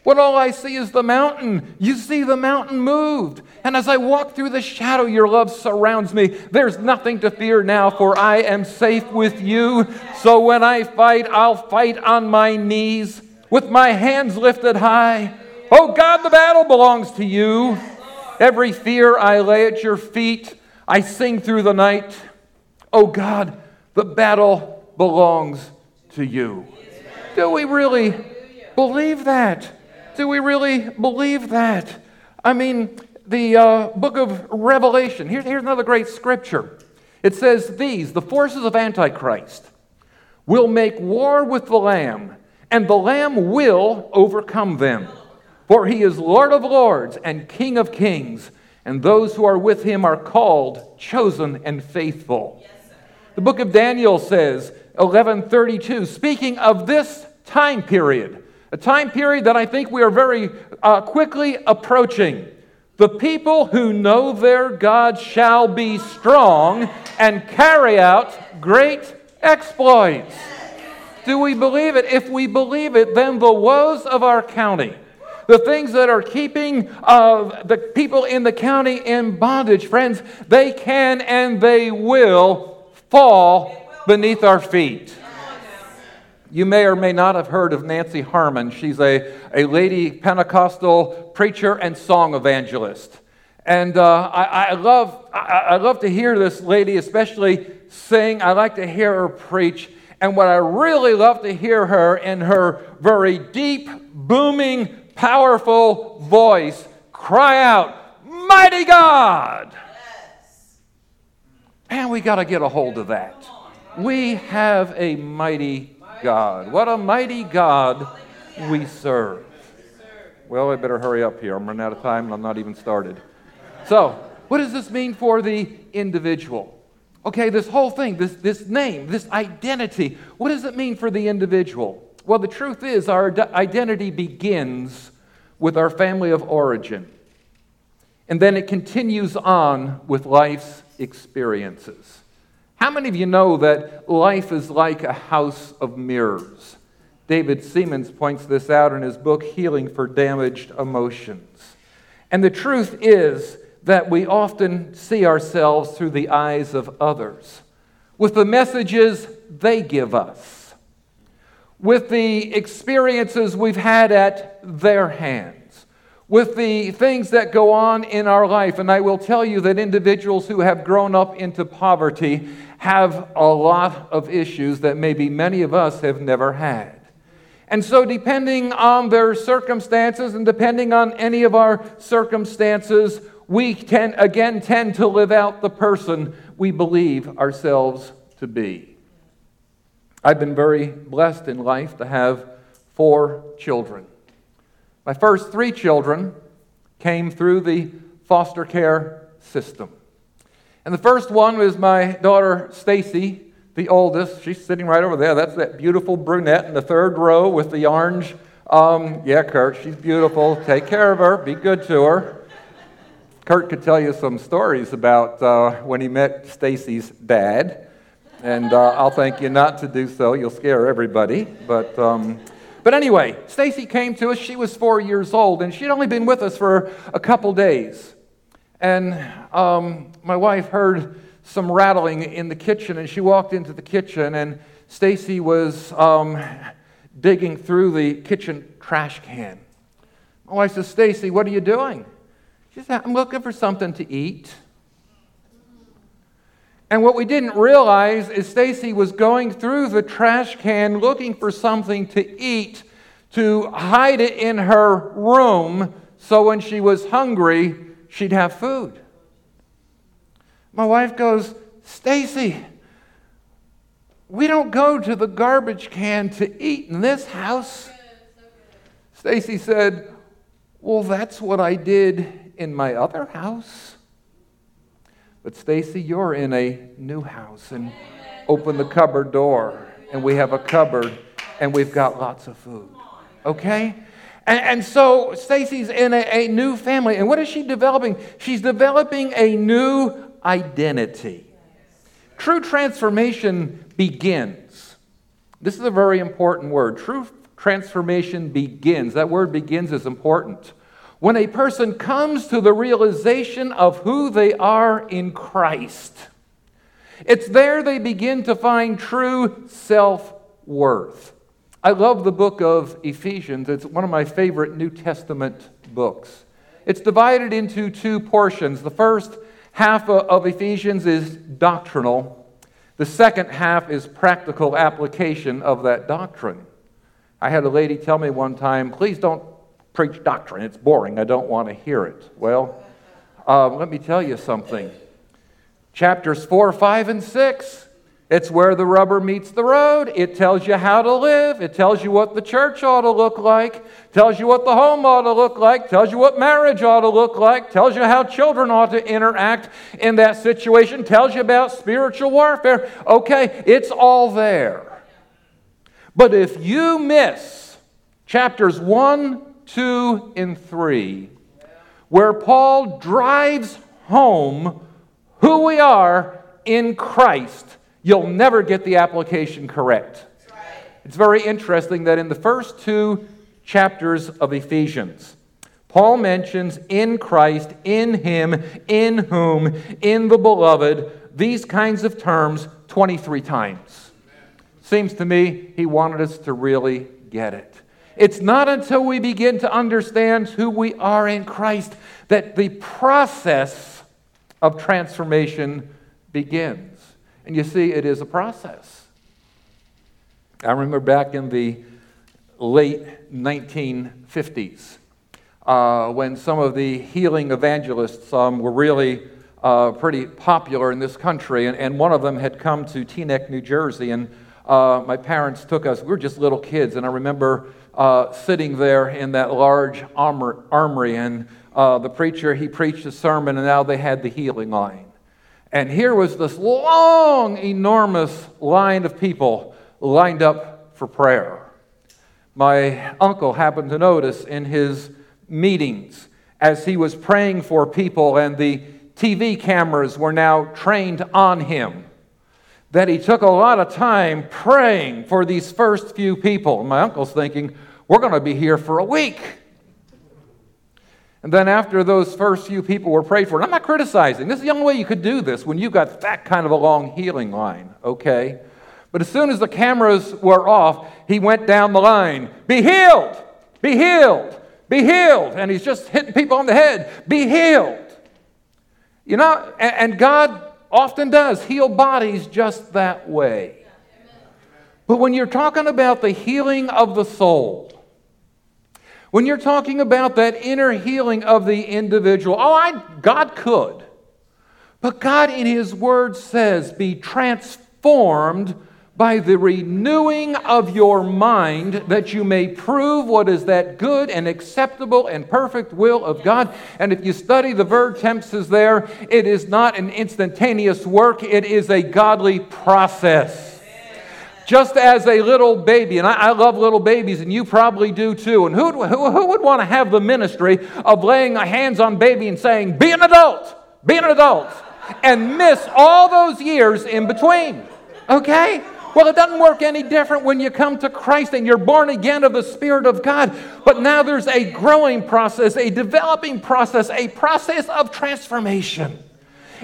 [0.04, 3.42] When all I see is the mountain, you see the mountain moved.
[3.64, 6.28] And as I walk through the shadow, your love surrounds me.
[6.28, 9.88] There's nothing to fear now, for I am safe with you.
[10.18, 15.34] So when I fight, I'll fight on my knees with my hands lifted high.
[15.72, 17.78] Oh God, the battle belongs to you.
[18.40, 20.56] Every fear I lay at your feet.
[20.88, 22.16] I sing through the night.
[22.92, 23.62] Oh God,
[23.94, 25.72] the battle belongs
[26.14, 26.66] to you.
[27.36, 28.16] Do we really
[28.76, 29.72] believe that?
[30.16, 32.02] Do we really believe that?
[32.44, 36.80] I mean, the uh, book of Revelation, here, here's another great scripture.
[37.22, 39.70] It says, These, the forces of Antichrist,
[40.46, 42.36] will make war with the Lamb,
[42.72, 45.08] and the Lamb will overcome them.
[45.70, 48.50] For he is Lord of lords and King of kings,
[48.86, 52.66] and those who are with him are called, chosen, and faithful.
[53.36, 59.56] the book of Daniel says, 1132, speaking of this time period, a time period that
[59.56, 60.50] I think we are very
[60.82, 62.48] uh, quickly approaching.
[62.98, 70.36] The people who know their God shall be strong and carry out great exploits.
[71.26, 72.06] Do we believe it?
[72.06, 74.96] If we believe it, then the woes of our county,
[75.50, 80.72] the things that are keeping uh, the people in the county in bondage, friends, they
[80.72, 85.12] can and they will fall beneath our feet.
[86.52, 88.70] You may or may not have heard of Nancy Harmon.
[88.70, 93.20] She's a, a lady Pentecostal preacher and song evangelist.
[93.66, 98.44] And uh, I, I, love, I, I love to hear this lady, especially sing.
[98.44, 99.90] I like to hear her preach.
[100.22, 106.88] And what I really love to hear her in her very deep, booming, powerful voice
[107.12, 109.74] cry out, Mighty God!
[109.74, 110.78] Yes.
[111.90, 113.46] Man, we got to get a hold of that.
[113.98, 116.72] We have a mighty God.
[116.72, 118.08] What a mighty God
[118.70, 119.46] we serve.
[120.48, 121.58] Well, I better hurry up here.
[121.58, 123.22] I'm running out of time and I'm not even started.
[123.86, 124.12] So,
[124.48, 126.82] what does this mean for the individual?
[127.26, 131.28] Okay, this whole thing, this, this name, this identity, what does it mean for the
[131.28, 132.09] individual?
[132.26, 135.12] Well, the truth is, our identity begins
[135.58, 137.10] with our family of origin.
[138.28, 142.20] And then it continues on with life's experiences.
[142.76, 146.78] How many of you know that life is like a house of mirrors?
[147.28, 151.76] David Seamands points this out in his book, Healing for Damaged Emotions.
[152.32, 157.62] And the truth is that we often see ourselves through the eyes of others,
[158.18, 160.59] with the messages they give us
[161.80, 165.86] with the experiences we've had at their hands,
[166.28, 168.80] with the things that go on in our life.
[168.80, 173.46] And I will tell you that individuals who have grown up into poverty have a
[173.46, 177.00] lot of issues that maybe many of us have never had.
[177.70, 184.16] And so, depending on their circumstances and depending on any of our circumstances, we can
[184.18, 188.89] again tend to live out the person we believe ourselves to be.
[190.24, 192.46] I've been very blessed in life to have
[192.96, 194.06] four children.
[195.06, 196.36] My first three children
[197.00, 197.90] came through the
[198.26, 199.90] foster care system.
[200.86, 204.44] And the first one was my daughter Stacy the oldest.
[204.44, 205.36] She's sitting right over there.
[205.36, 208.36] That's that beautiful brunette in the third row with the orange.
[208.70, 210.62] Um, yeah, Kurt, she's beautiful.
[210.66, 211.38] Take care of her.
[211.38, 212.42] Be good to her.
[213.46, 217.88] Kurt could tell you some stories about uh, when he met Stacy's dad,
[218.44, 220.34] and uh, I'll thank you not to do so.
[220.34, 221.44] You'll scare everybody.
[221.44, 222.40] But, um,
[222.84, 224.38] but anyway, Stacy came to us.
[224.38, 228.16] She was four years old, and she'd only been with us for a couple days.
[228.80, 229.14] And
[229.54, 234.36] um, my wife heard some rattling in the kitchen, and she walked into the kitchen,
[234.36, 236.42] and Stacy was um,
[237.20, 239.60] digging through the kitchen trash can.
[240.46, 242.06] My wife says, Stacy, what are you doing?
[242.74, 244.54] She said, I'm looking for something to eat.
[246.92, 251.52] And what we didn't realize is Stacy was going through the trash can looking for
[251.52, 252.84] something to eat
[253.32, 257.76] to hide it in her room so when she was hungry,
[258.10, 259.00] she'd have food.
[260.74, 262.66] My wife goes, Stacy,
[264.28, 267.90] we don't go to the garbage can to eat in this house.
[269.14, 270.14] Stacy said,
[270.82, 273.96] Well, that's what I did in my other house.
[275.44, 277.92] But Stacy, you're in a new house and
[278.48, 281.18] open the cupboard door and we have a cupboard
[281.60, 282.90] and we've got lots of food.
[283.46, 283.96] Okay?
[284.46, 287.18] And, and so Stacy's in a, a new family.
[287.18, 288.18] And what is she developing?
[288.38, 291.46] She's developing a new identity.
[292.38, 294.96] True transformation begins.
[295.62, 296.98] This is a very important word.
[296.98, 297.28] True
[297.58, 299.14] transformation begins.
[299.14, 300.74] That word begins is important.
[301.20, 306.16] When a person comes to the realization of who they are in Christ,
[307.26, 310.34] it's there they begin to find true self
[310.66, 311.34] worth.
[311.84, 313.68] I love the book of Ephesians.
[313.68, 316.46] It's one of my favorite New Testament books.
[316.86, 318.82] It's divided into two portions.
[318.82, 319.38] The first
[319.74, 322.36] half of Ephesians is doctrinal,
[322.98, 326.66] the second half is practical application of that doctrine.
[327.42, 329.42] I had a lady tell me one time, please don't
[329.94, 330.64] preach doctrine.
[330.64, 331.20] It's boring.
[331.20, 332.32] I don't want to hear it.
[332.38, 332.84] Well,
[333.48, 334.92] uh, let me tell you something.
[335.94, 337.90] Chapters 4, 5, and 6
[338.30, 340.12] it's where the rubber meets the road.
[340.16, 341.64] It tells you how to live.
[341.64, 343.84] It tells you what the church ought to look like.
[344.12, 345.90] Tells you what the home ought to look like.
[345.90, 347.72] Tells you what marriage ought to look like.
[347.72, 349.70] Tells you how children ought to interact
[350.00, 351.04] in that situation.
[351.04, 352.92] Tells you about spiritual warfare.
[353.08, 355.02] Okay, it's all there.
[356.16, 357.78] But if you miss
[358.28, 359.42] chapters 1,
[359.74, 361.30] 2, and 3,
[362.10, 364.86] where Paul drives home
[365.42, 370.26] who we are in Christ, you'll never get the application correct.
[371.06, 373.28] It's very interesting that in the first two
[373.64, 375.36] chapters of Ephesians,
[375.88, 382.68] Paul mentions in Christ, in Him, in whom, in the beloved, these kinds of terms
[382.88, 384.12] 23 times.
[384.82, 387.76] Seems to me he wanted us to really get it.
[388.20, 391.96] It's not until we begin to understand who we are in Christ
[392.28, 394.04] that the process
[394.62, 395.88] of transformation
[396.34, 397.00] begins.
[397.46, 399.08] And you see, it is a process.
[400.66, 401.78] I remember back in the
[402.58, 404.98] late 1950s
[405.66, 409.30] uh, when some of the healing evangelists um, were really
[409.64, 413.50] uh, pretty popular in this country, and, and, one of them had come to Teaneck,
[413.50, 414.30] New Jersey, and
[414.66, 416.02] uh, my parents took us.
[416.02, 420.64] We were just little kids, and I remember uh, sitting there in that large armor,
[420.72, 424.70] armory, and uh, the preacher he preached a sermon, and now they had the healing
[424.70, 425.06] line.
[425.72, 431.72] And here was this long, enormous line of people lined up for prayer.
[432.56, 435.12] My uncle happened to notice in his
[435.48, 436.28] meetings
[436.60, 438.82] as he was praying for people, and the
[439.16, 442.06] TV cameras were now trained on him,
[442.92, 446.84] that he took a lot of time praying for these first few people.
[446.84, 447.76] My uncle's thinking,
[448.08, 449.40] we're going to be here for a week.
[451.44, 454.48] And then after those first few people were prayed for, and I'm not criticizing.
[454.48, 456.72] This is the only way you could do this when you've got that kind of
[456.72, 458.60] a long healing line, okay?
[459.12, 462.50] But as soon as the cameras were off, he went down the line.
[462.68, 463.38] Be healed!
[463.82, 464.60] Be healed!
[464.90, 465.54] Be healed!
[465.54, 467.10] And he's just hitting people on the head.
[467.28, 468.06] Be healed!
[469.26, 473.86] You know, and God often does heal bodies just that way.
[475.08, 477.92] But when you're talking about the healing of the soul,
[479.32, 484.04] when you're talking about that inner healing of the individual, oh, I, God could.
[485.02, 488.76] But God in His Word says, be transformed
[489.20, 494.48] by the renewing of your mind, that you may prove what is that good and
[494.48, 496.74] acceptable and perfect will of God.
[497.00, 501.66] And if you study the verb tenses there, it is not an instantaneous work, it
[501.66, 503.82] is a godly process.
[504.66, 508.34] Just as a little baby, and I, I love little babies, and you probably do
[508.34, 508.68] too.
[508.68, 512.48] And who, who, who would want to have the ministry of laying hands on baby
[512.48, 514.72] and saying, Be an adult, be an adult,
[515.24, 517.86] and miss all those years in between?
[518.30, 518.82] Okay?
[519.16, 522.44] Well, it doesn't work any different when you come to Christ and you're born again
[522.44, 523.56] of the Spirit of God.
[523.84, 529.18] But now there's a growing process, a developing process, a process of transformation.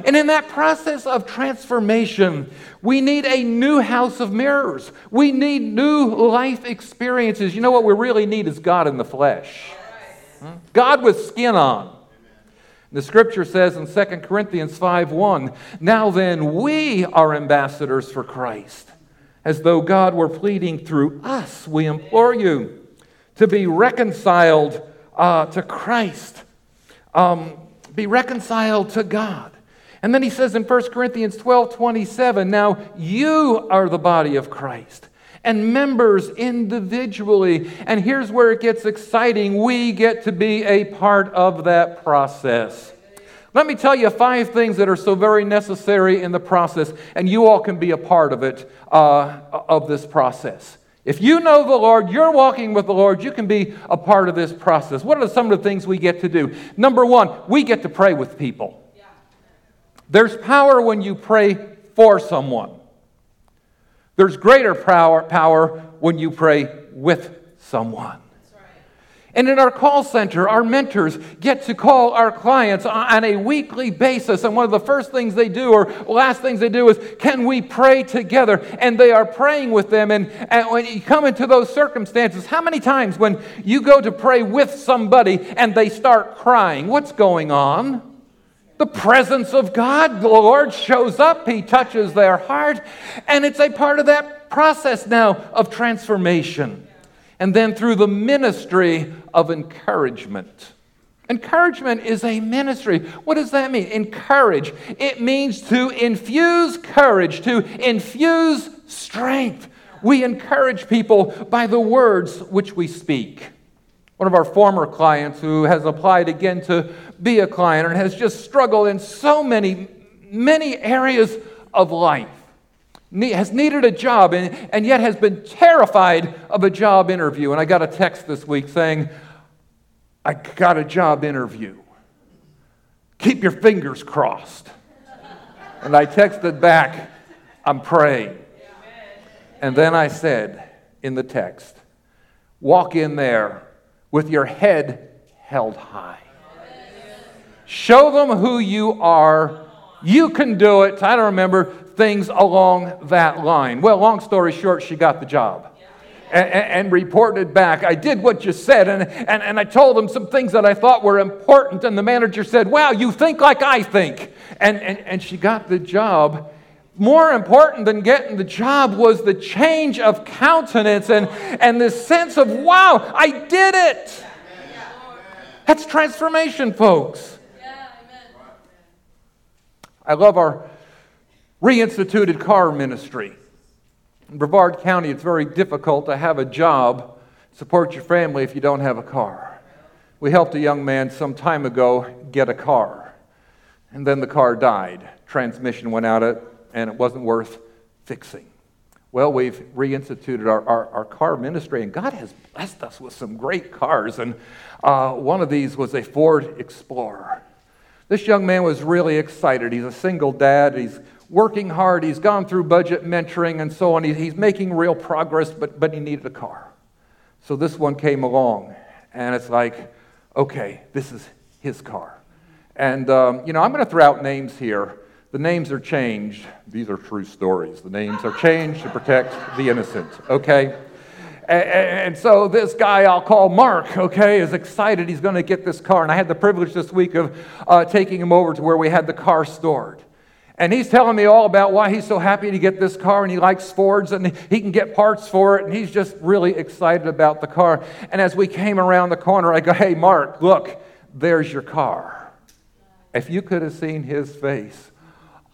[0.04, 2.52] And in that process of transformation,
[2.82, 4.92] we need a new house of mirrors.
[5.10, 7.56] We need new life experiences.
[7.56, 9.72] You know what we really need is God in the flesh.
[10.40, 10.54] Hmm?
[10.74, 11.96] God with skin on.
[12.92, 18.92] The scripture says in 2 Corinthians 5:1, "Now then we are ambassadors for Christ."
[19.46, 21.68] As though God were pleading through us.
[21.68, 22.86] We implore you
[23.36, 24.82] to be reconciled
[25.16, 26.44] uh, to Christ,
[27.14, 27.54] um,
[27.94, 29.52] be reconciled to God.
[30.02, 34.50] And then he says in 1 Corinthians 12 27, now you are the body of
[34.50, 35.08] Christ
[35.46, 37.72] and members individually.
[37.86, 42.92] And here's where it gets exciting we get to be a part of that process.
[43.56, 47.30] Let me tell you five things that are so very necessary in the process, and
[47.30, 49.40] you all can be a part of it, uh,
[49.70, 50.78] of this process.
[51.06, 54.28] If you know the Lord, you're walking with the Lord, you can be a part
[54.28, 55.06] of this process.
[55.06, 56.54] What are some of the things we get to do?
[56.76, 58.84] Number one, we get to pray with people.
[60.10, 62.72] There's power when you pray for someone.
[64.18, 68.20] There's greater power, power when you pray with someone.
[69.36, 73.92] And in our call center, our mentors get to call our clients on a weekly
[73.92, 74.46] basis.
[74.46, 77.46] And one of the first things they do, or last things they do, is can
[77.46, 78.66] we pray together?
[78.80, 80.10] And they are praying with them.
[80.10, 84.12] And, and when you come into those circumstances, how many times when you go to
[84.12, 88.14] pray with somebody and they start crying, what's going on?
[88.78, 92.82] The presence of God, the Lord shows up, He touches their heart,
[93.28, 96.86] and it's a part of that process now of transformation
[97.40, 100.74] and then through the ministry of encouragement.
[101.30, 103.00] Encouragement is a ministry.
[103.24, 103.88] What does that mean?
[103.88, 104.74] Encourage.
[105.00, 109.68] It means to infuse courage, to infuse strength.
[110.04, 113.48] We encourage people by the words which we speak.
[114.18, 118.16] One of our former clients who has applied again to be a client and has
[118.16, 119.88] just struggled in so many,
[120.32, 121.38] many areas
[121.74, 122.30] of life
[123.12, 127.52] has needed a job and, and yet has been terrified of a job interview.
[127.52, 129.10] And I got a text this week saying,
[130.24, 131.78] I got a job interview.
[133.18, 134.70] Keep your fingers crossed.
[135.82, 137.12] And I texted back,
[137.64, 138.38] I'm praying.
[139.62, 140.70] And then I said
[141.04, 141.76] in the text,
[142.60, 143.68] walk in there
[144.12, 146.20] with your head held high.
[147.66, 149.68] Show them who you are.
[150.04, 151.02] You can do it.
[151.02, 153.82] I don't remember things along that line.
[153.82, 155.72] Well, long story short, she got the job.
[156.32, 160.10] And, and, reported back, I did what you said, and, and, and I told them
[160.10, 161.84] some things that I thought were important.
[161.84, 164.34] And the manager said, Wow, you think like I think.
[164.60, 166.52] And, and, and she got the job.
[166.98, 171.28] More important than getting the job was the change of countenance and,
[171.62, 174.26] and this sense of, Wow, I did it.
[175.68, 177.38] That's transformation, folks.
[180.06, 180.70] I love our
[181.62, 183.34] reinstituted car ministry.
[184.30, 187.18] In Brevard County, it's very difficult to have a job,
[187.54, 189.60] support your family if you don't have a car.
[190.20, 193.14] We helped a young man some time ago get a car,
[193.92, 195.08] and then the car died.
[195.28, 196.42] Transmission went out, it,
[196.74, 197.60] and it wasn't worth
[198.06, 198.48] fixing.
[199.12, 203.38] Well, we've reinstituted our, our, our, car ministry, and God has blessed us with some
[203.38, 204.20] great cars.
[204.20, 204.36] And
[204.84, 207.42] uh, one of these was a Ford Explorer.
[208.10, 209.72] This young man was really excited.
[209.72, 210.78] He's a single dad.
[210.78, 211.00] He's
[211.30, 212.04] working hard.
[212.04, 214.04] He's gone through budget mentoring and so on.
[214.04, 216.72] He's making real progress, but, but he needed a car.
[217.42, 218.76] So this one came along,
[219.14, 219.94] and it's like,
[220.36, 221.28] okay, this is
[221.60, 222.20] his car.
[222.76, 225.00] And, um, you know, I'm going to throw out names here.
[225.32, 226.46] The names are changed.
[226.68, 227.82] These are true stories.
[227.82, 230.80] The names are changed to protect the innocent, okay?
[231.48, 235.80] And, so this guy I'll call Mark, okay, is excited he's going to get this
[235.80, 236.02] car.
[236.02, 238.90] And I had the privilege this week of uh, taking him over to where we
[238.90, 240.02] had the car stored.
[240.58, 243.32] And he's telling me all about why he's so happy to get this car and
[243.32, 245.66] he likes Fords and he can get parts for it.
[245.66, 247.84] And he's just really excited about the car.
[248.10, 250.82] And as we came around the corner, I go, Hey, Mark, look,
[251.14, 252.32] there's your car.
[253.14, 254.92] If you could have seen his face.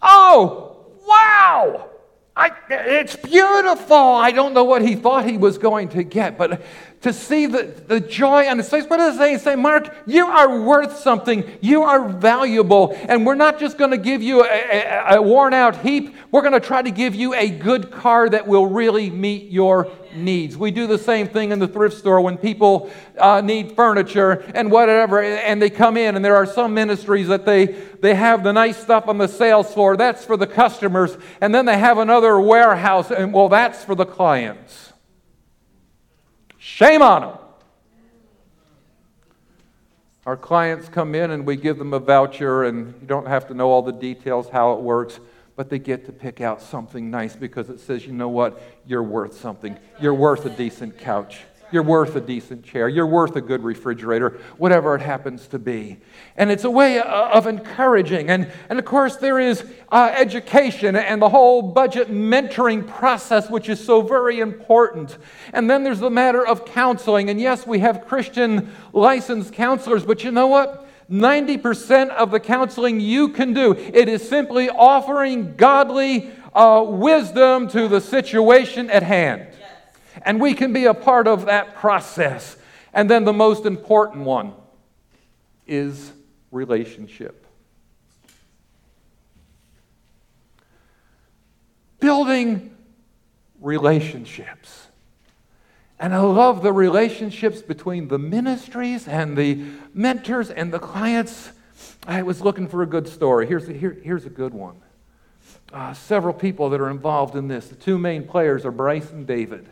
[0.00, 1.88] Oh, wow!
[2.34, 3.96] I, it's beautiful.
[3.96, 6.62] I don't know what he thought he was going to get, but
[7.02, 9.38] to see the, the joy on his face, what does it say?
[9.38, 11.44] Say, Mark, you are worth something.
[11.60, 12.96] You are valuable.
[13.08, 16.42] And we're not just going to give you a, a, a worn out heap, we're
[16.42, 20.56] going to try to give you a good car that will really meet your needs.
[20.56, 24.70] We do the same thing in the thrift store when people uh, need furniture and
[24.70, 27.66] whatever, and they come in, and there are some ministries that they,
[28.00, 29.96] they have the nice stuff on the sales floor.
[29.96, 31.16] That's for the customers.
[31.40, 34.91] And then they have another warehouse, and well, that's for the clients.
[36.64, 37.38] Shame on them.
[40.24, 43.54] Our clients come in and we give them a voucher, and you don't have to
[43.54, 45.18] know all the details how it works
[45.56, 48.60] but they get to pick out something nice because it says, you know what?
[48.86, 49.76] You're worth something.
[50.00, 51.42] You're worth a decent couch.
[51.72, 52.88] You're worth a decent chair.
[52.88, 55.98] You're worth a good refrigerator, whatever it happens to be.
[56.36, 58.28] And it's a way of encouraging.
[58.28, 63.68] And, and of course, there is uh, education and the whole budget mentoring process, which
[63.68, 65.16] is so very important.
[65.54, 67.30] And then there's the matter of counseling.
[67.30, 70.86] And yes, we have Christian licensed counselors, but you know what?
[71.10, 73.72] 90% of the counseling you can do.
[73.72, 79.48] It is simply offering godly uh, wisdom to the situation at hand.
[80.24, 82.56] And we can be a part of that process.
[82.92, 84.52] And then the most important one
[85.66, 86.12] is
[86.50, 87.46] relationship.
[92.00, 92.76] Building
[93.60, 94.88] relationships.
[95.98, 99.64] And I love the relationships between the ministries and the
[99.94, 101.52] mentors and the clients.
[102.06, 103.46] I was looking for a good story.
[103.46, 104.80] Here's a, here, here's a good one.
[105.72, 107.68] Uh, several people that are involved in this.
[107.68, 109.68] The two main players are Bryce and David.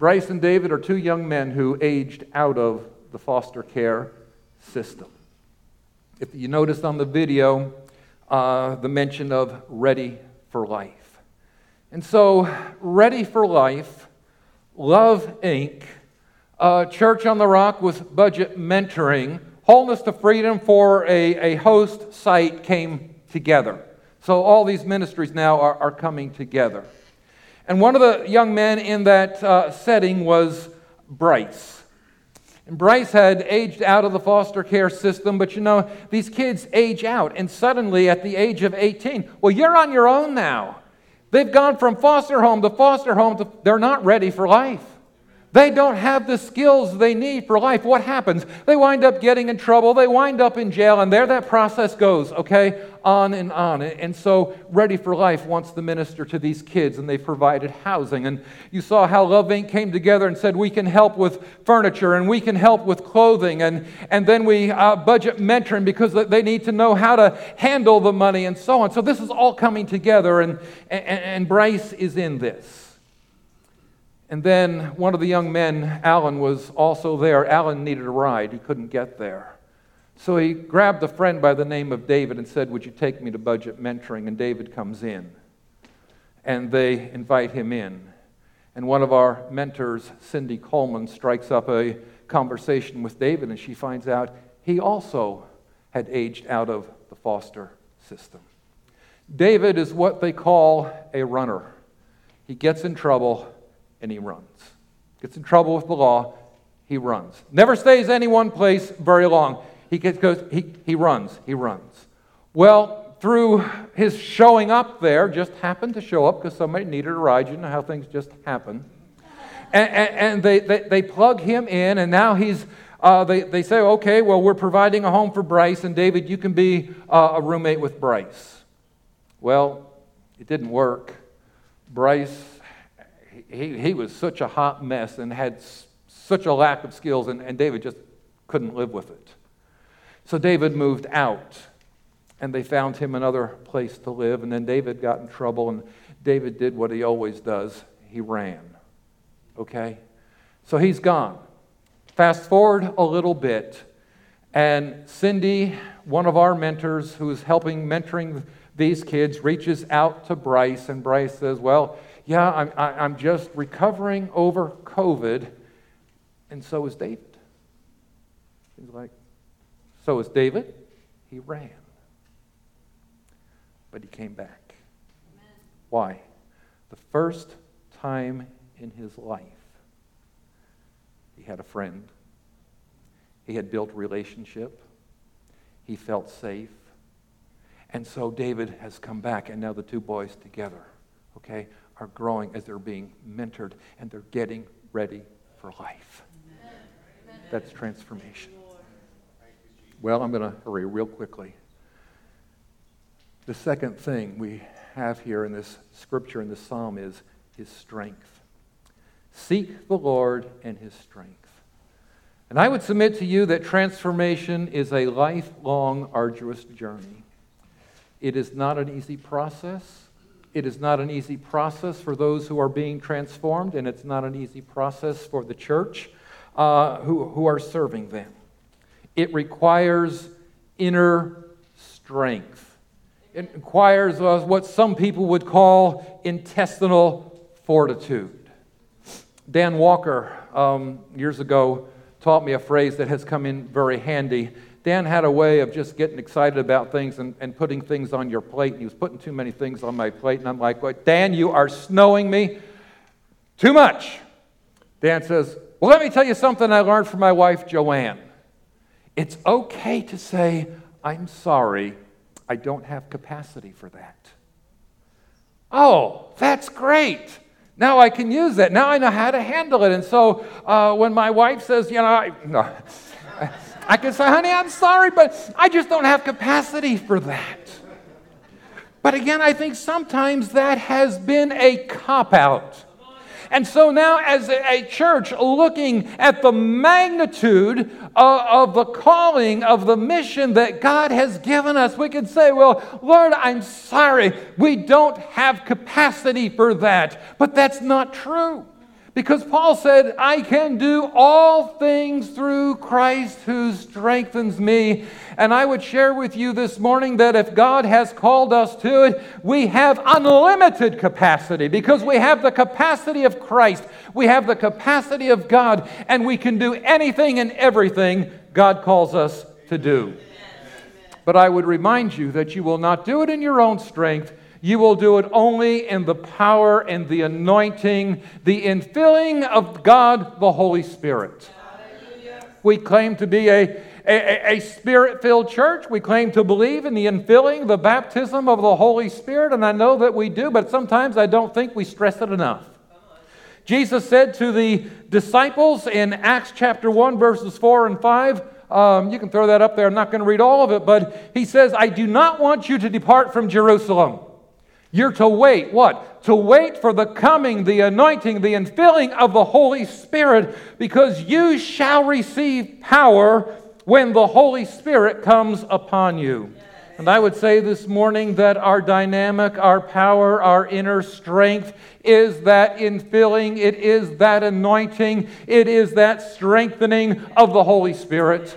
[0.00, 4.12] Bryce and David are two young men who aged out of the foster care
[4.58, 5.08] system.
[6.18, 7.74] If you noticed on the video,
[8.30, 10.16] uh, the mention of Ready
[10.48, 11.18] for Life.
[11.92, 12.48] And so,
[12.80, 14.08] Ready for Life
[14.74, 15.82] Love Inc.,
[16.58, 22.14] uh, Church on the Rock with budget mentoring, Wholeness to Freedom for a, a host
[22.14, 23.84] site came together.
[24.22, 26.86] So all these ministries now are, are coming together.
[27.70, 30.68] And one of the young men in that uh, setting was
[31.08, 31.84] Bryce.
[32.66, 36.66] And Bryce had aged out of the foster care system, but you know, these kids
[36.72, 40.82] age out, and suddenly at the age of 18, well, you're on your own now.
[41.30, 44.84] They've gone from foster home to foster home to, they're not ready for life.
[45.52, 47.82] They don't have the skills they need for life.
[47.82, 48.46] What happens?
[48.66, 49.94] They wind up getting in trouble.
[49.94, 52.86] They wind up in jail, and there that process goes, okay?
[53.02, 53.82] On and on.
[53.82, 58.26] And so, Ready for Life wants to minister to these kids, and they've provided housing.
[58.26, 59.68] And you saw how Love Inc.
[59.68, 63.62] came together and said, We can help with furniture, and we can help with clothing.
[63.62, 67.98] And, and then we uh, budget mentoring because they need to know how to handle
[67.98, 68.92] the money and so on.
[68.92, 72.79] So, this is all coming together, and, and, and Bryce is in this.
[74.30, 77.44] And then one of the young men, Alan, was also there.
[77.46, 79.56] Alan needed a ride, he couldn't get there.
[80.14, 83.20] So he grabbed a friend by the name of David and said, Would you take
[83.20, 84.28] me to budget mentoring?
[84.28, 85.32] And David comes in.
[86.44, 88.12] And they invite him in.
[88.76, 91.96] And one of our mentors, Cindy Coleman, strikes up a
[92.28, 95.44] conversation with David, and she finds out he also
[95.90, 98.40] had aged out of the foster system.
[99.34, 101.74] David is what they call a runner.
[102.46, 103.52] He gets in trouble
[104.00, 104.44] and he runs.
[105.20, 106.34] Gets in trouble with the law,
[106.86, 107.42] he runs.
[107.52, 109.62] Never stays any one place very long.
[109.90, 112.06] He gets, goes, he, he runs, he runs.
[112.54, 117.14] Well, through his showing up there, just happened to show up because somebody needed a
[117.14, 117.48] ride.
[117.48, 118.84] You know how things just happen.
[119.72, 122.66] And, and, and they, they, they, plug him in, and now he's,
[123.00, 126.36] uh, they, they say, okay, well, we're providing a home for Bryce, and David, you
[126.36, 128.62] can be uh, a roommate with Bryce.
[129.40, 129.92] Well,
[130.40, 131.14] it didn't work.
[131.88, 132.49] Bryce
[133.50, 135.62] he, he was such a hot mess and had
[136.06, 137.96] such a lack of skills, and, and David just
[138.46, 139.34] couldn't live with it.
[140.24, 141.58] So David moved out,
[142.40, 145.82] and they found him another place to live, and then David got in trouble, and
[146.22, 148.76] David did what he always does he ran.
[149.58, 149.98] Okay?
[150.64, 151.38] So he's gone.
[152.14, 153.82] Fast forward a little bit,
[154.52, 158.42] and Cindy, one of our mentors who's helping mentoring
[158.76, 161.98] these kids, reaches out to Bryce, and Bryce says, Well,
[162.30, 165.50] yeah, I'm, I'm just recovering over COVID.
[166.48, 167.36] And so is David.
[168.80, 169.10] He's like,
[170.06, 170.72] so is David.
[171.28, 171.70] He ran.
[173.90, 174.74] But he came back.
[175.34, 175.54] Amen.
[175.88, 176.20] Why?
[176.90, 177.56] The first
[178.00, 178.46] time
[178.78, 179.42] in his life,
[181.36, 182.06] he had a friend.
[183.44, 184.80] He had built relationship.
[185.84, 186.70] He felt safe.
[187.92, 190.84] And so David has come back, and now the two boys together
[191.36, 191.66] okay,
[192.00, 195.22] are growing as they're being mentored and they're getting ready
[195.58, 196.22] for life.
[197.50, 198.52] That's transformation.
[200.00, 201.54] Well, I'm going to hurry real quickly.
[203.46, 204.62] The second thing we
[204.94, 207.22] have here in this scripture, in this psalm, is
[207.56, 208.40] his strength.
[209.32, 211.36] Seek the Lord and his strength.
[212.48, 217.24] And I would submit to you that transformation is a lifelong, arduous journey.
[218.20, 220.09] It is not an easy process.
[220.52, 224.24] It is not an easy process for those who are being transformed, and it's not
[224.24, 226.10] an easy process for the church
[226.56, 228.32] uh, who, who are serving them.
[229.14, 230.28] It requires
[230.76, 231.44] inner
[231.76, 232.78] strength.
[233.32, 238.50] It requires uh, what some people would call intestinal fortitude.
[239.48, 241.88] Dan Walker, um, years ago,
[242.20, 244.50] taught me a phrase that has come in very handy.
[244.82, 248.30] Dan had a way of just getting excited about things and, and putting things on
[248.30, 248.72] your plate.
[248.72, 250.40] And he was putting too many things on my plate.
[250.40, 252.58] And I'm like, well, Dan, you are snowing me
[253.58, 254.18] too much.
[255.00, 258.18] Dan says, Well, let me tell you something I learned from my wife, Joanne.
[259.16, 260.68] It's okay to say,
[261.04, 261.94] I'm sorry,
[262.48, 264.28] I don't have capacity for that.
[265.70, 267.38] Oh, that's great.
[267.76, 268.72] Now I can use that.
[268.72, 269.92] Now I know how to handle it.
[269.92, 272.70] And so uh, when my wife says, you know, I, no,
[273.88, 277.58] I can say, honey, I'm sorry, but I just don't have capacity for that.
[279.02, 282.84] But again, I think sometimes that has been a cop out.
[283.52, 289.96] And so now, as a church looking at the magnitude of, the calling, of the
[289.96, 295.18] mission that God has given us, we can say, Well, Lord, I'm sorry, we don't
[295.18, 297.38] have capacity for that.
[297.38, 298.66] But that's not true.
[299.20, 305.04] Because Paul said, I can do all things through Christ who strengthens me.
[305.36, 309.04] And I would share with you this morning that if God has called us to
[309.04, 314.56] it, we have unlimited capacity because we have the capacity of Christ, we have the
[314.56, 320.16] capacity of God, and we can do anything and everything God calls us to do.
[321.26, 324.32] But I would remind you that you will not do it in your own strength.
[324.60, 330.38] You will do it only in the power and the anointing, the infilling of God
[330.38, 331.50] the Holy Spirit.
[332.62, 335.88] We claim to be a, a, a spirit filled church.
[335.88, 339.72] We claim to believe in the infilling, the baptism of the Holy Spirit, and I
[339.72, 342.66] know that we do, but sometimes I don't think we stress it enough.
[343.64, 349.18] Jesus said to the disciples in Acts chapter 1, verses 4 and 5, um, you
[349.18, 349.86] can throw that up there.
[349.86, 352.68] I'm not going to read all of it, but he says, I do not want
[352.68, 354.20] you to depart from Jerusalem.
[354.92, 355.72] You're to wait.
[355.72, 356.24] What?
[356.24, 361.58] To wait for the coming, the anointing, the infilling of the Holy Spirit, because you
[361.58, 366.52] shall receive power when the Holy Spirit comes upon you.
[366.98, 371.72] And I would say this morning that our dynamic, our power, our inner strength
[372.04, 378.54] is that infilling, it is that anointing, it is that strengthening of the Holy Spirit.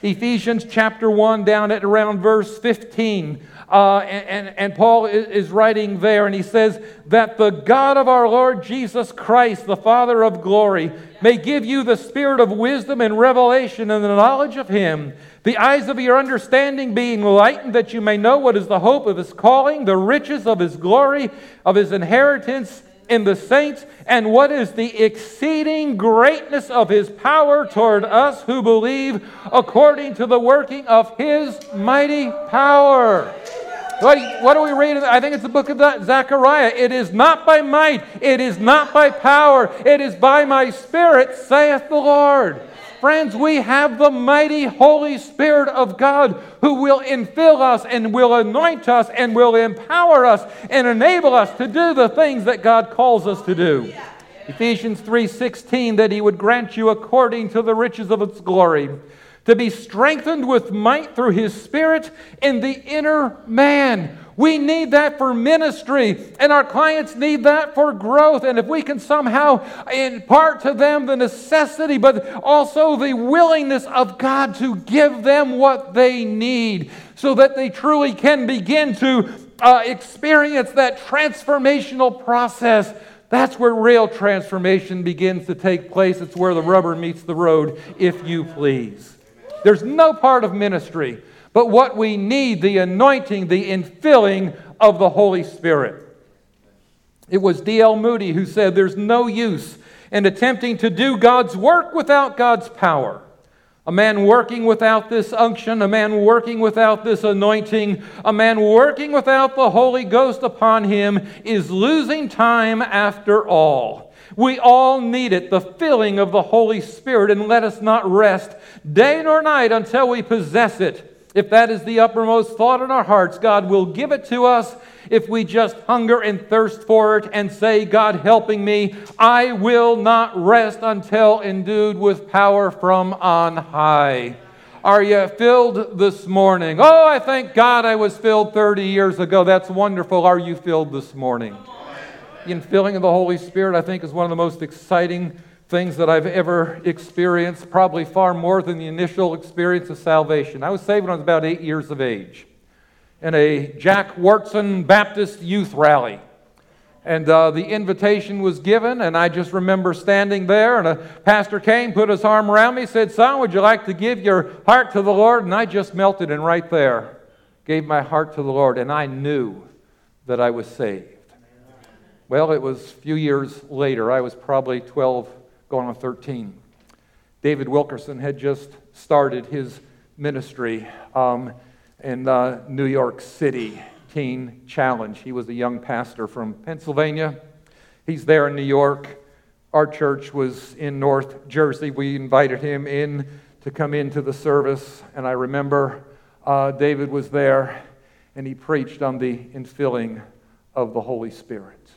[0.00, 3.44] Ephesians chapter 1, down at around verse 15.
[3.72, 8.06] Uh, and, and, and, Paul is writing there, and he says, That the God of
[8.06, 10.92] our Lord Jesus Christ, the Father of glory,
[11.22, 15.14] may give you the spirit of wisdom and revelation and the knowledge of Him,
[15.44, 19.06] the eyes of your understanding being enlightened, that you may know what is the hope
[19.06, 21.30] of His calling, the riches of His glory,
[21.64, 27.66] of His inheritance in the saints, and what is the exceeding greatness of his power
[27.66, 33.34] toward us who believe, according to the working of his mighty power.
[34.02, 34.96] What, what do we read?
[34.96, 36.72] I think it's the book of Zechariah.
[36.74, 41.36] It is not by might, it is not by power, it is by my spirit,
[41.36, 42.60] saith the Lord.
[43.00, 48.34] Friends, we have the mighty Holy Spirit of God who will infill us and will
[48.34, 52.90] anoint us and will empower us and enable us to do the things that God
[52.90, 53.92] calls us to do.
[54.48, 58.88] Ephesians 3:16 that he would grant you according to the riches of its glory
[59.44, 64.18] to be strengthened with might through his spirit in the inner man.
[64.36, 68.44] We need that for ministry, and our clients need that for growth.
[68.44, 74.16] And if we can somehow impart to them the necessity, but also the willingness of
[74.16, 79.82] God to give them what they need so that they truly can begin to uh,
[79.84, 82.92] experience that transformational process.
[83.28, 86.20] That's where real transformation begins to take place.
[86.20, 89.11] It's where the rubber meets the road, if you please.
[89.64, 95.10] There's no part of ministry but what we need the anointing, the infilling of the
[95.10, 96.08] Holy Spirit.
[97.28, 97.96] It was D.L.
[97.96, 99.78] Moody who said, There's no use
[100.10, 103.22] in attempting to do God's work without God's power.
[103.84, 109.10] A man working without this unction, a man working without this anointing, a man working
[109.10, 114.12] without the Holy Ghost upon him is losing time after all.
[114.36, 118.52] We all need it, the filling of the Holy Spirit, and let us not rest
[118.90, 121.08] day nor night until we possess it.
[121.34, 124.76] If that is the uppermost thought in our hearts, God will give it to us
[125.08, 129.96] if we just hunger and thirst for it and say, God helping me, I will
[129.96, 134.36] not rest until endued with power from on high.
[134.84, 136.78] Are you filled this morning?
[136.80, 139.44] Oh, I thank God I was filled 30 years ago.
[139.44, 140.26] That's wonderful.
[140.26, 141.56] Are you filled this morning?
[142.44, 145.38] The infilling of the Holy Spirit, I think, is one of the most exciting
[145.72, 150.62] things that I've ever experienced, probably far more than the initial experience of salvation.
[150.62, 152.46] I was saved when I was about eight years of age
[153.22, 156.20] in a Jack Wyrtzen Baptist youth rally.
[157.06, 161.58] And uh, the invitation was given, and I just remember standing there, and a pastor
[161.58, 164.92] came, put his arm around me, said, Son, would you like to give your heart
[164.92, 165.44] to the Lord?
[165.44, 167.16] And I just melted, and right there
[167.64, 169.66] gave my heart to the Lord, and I knew
[170.26, 171.06] that I was saved.
[172.28, 174.12] Well, it was a few years later.
[174.12, 175.38] I was probably 12,
[175.72, 176.54] going on 13.
[177.40, 179.80] David Wilkerson had just started his
[180.16, 180.86] ministry.
[181.14, 181.54] Um,
[182.02, 183.80] in uh, New York City
[184.12, 185.18] Teen Challenge.
[185.18, 187.40] He was a young pastor from Pennsylvania.
[188.06, 189.22] He's there in New York.
[189.72, 191.90] Our church was in North Jersey.
[191.90, 193.26] We invited him in
[193.62, 196.04] to come into the service, and I remember
[196.44, 197.84] uh, David was there
[198.34, 200.22] and he preached on the infilling
[200.74, 201.90] of the Holy Spirit.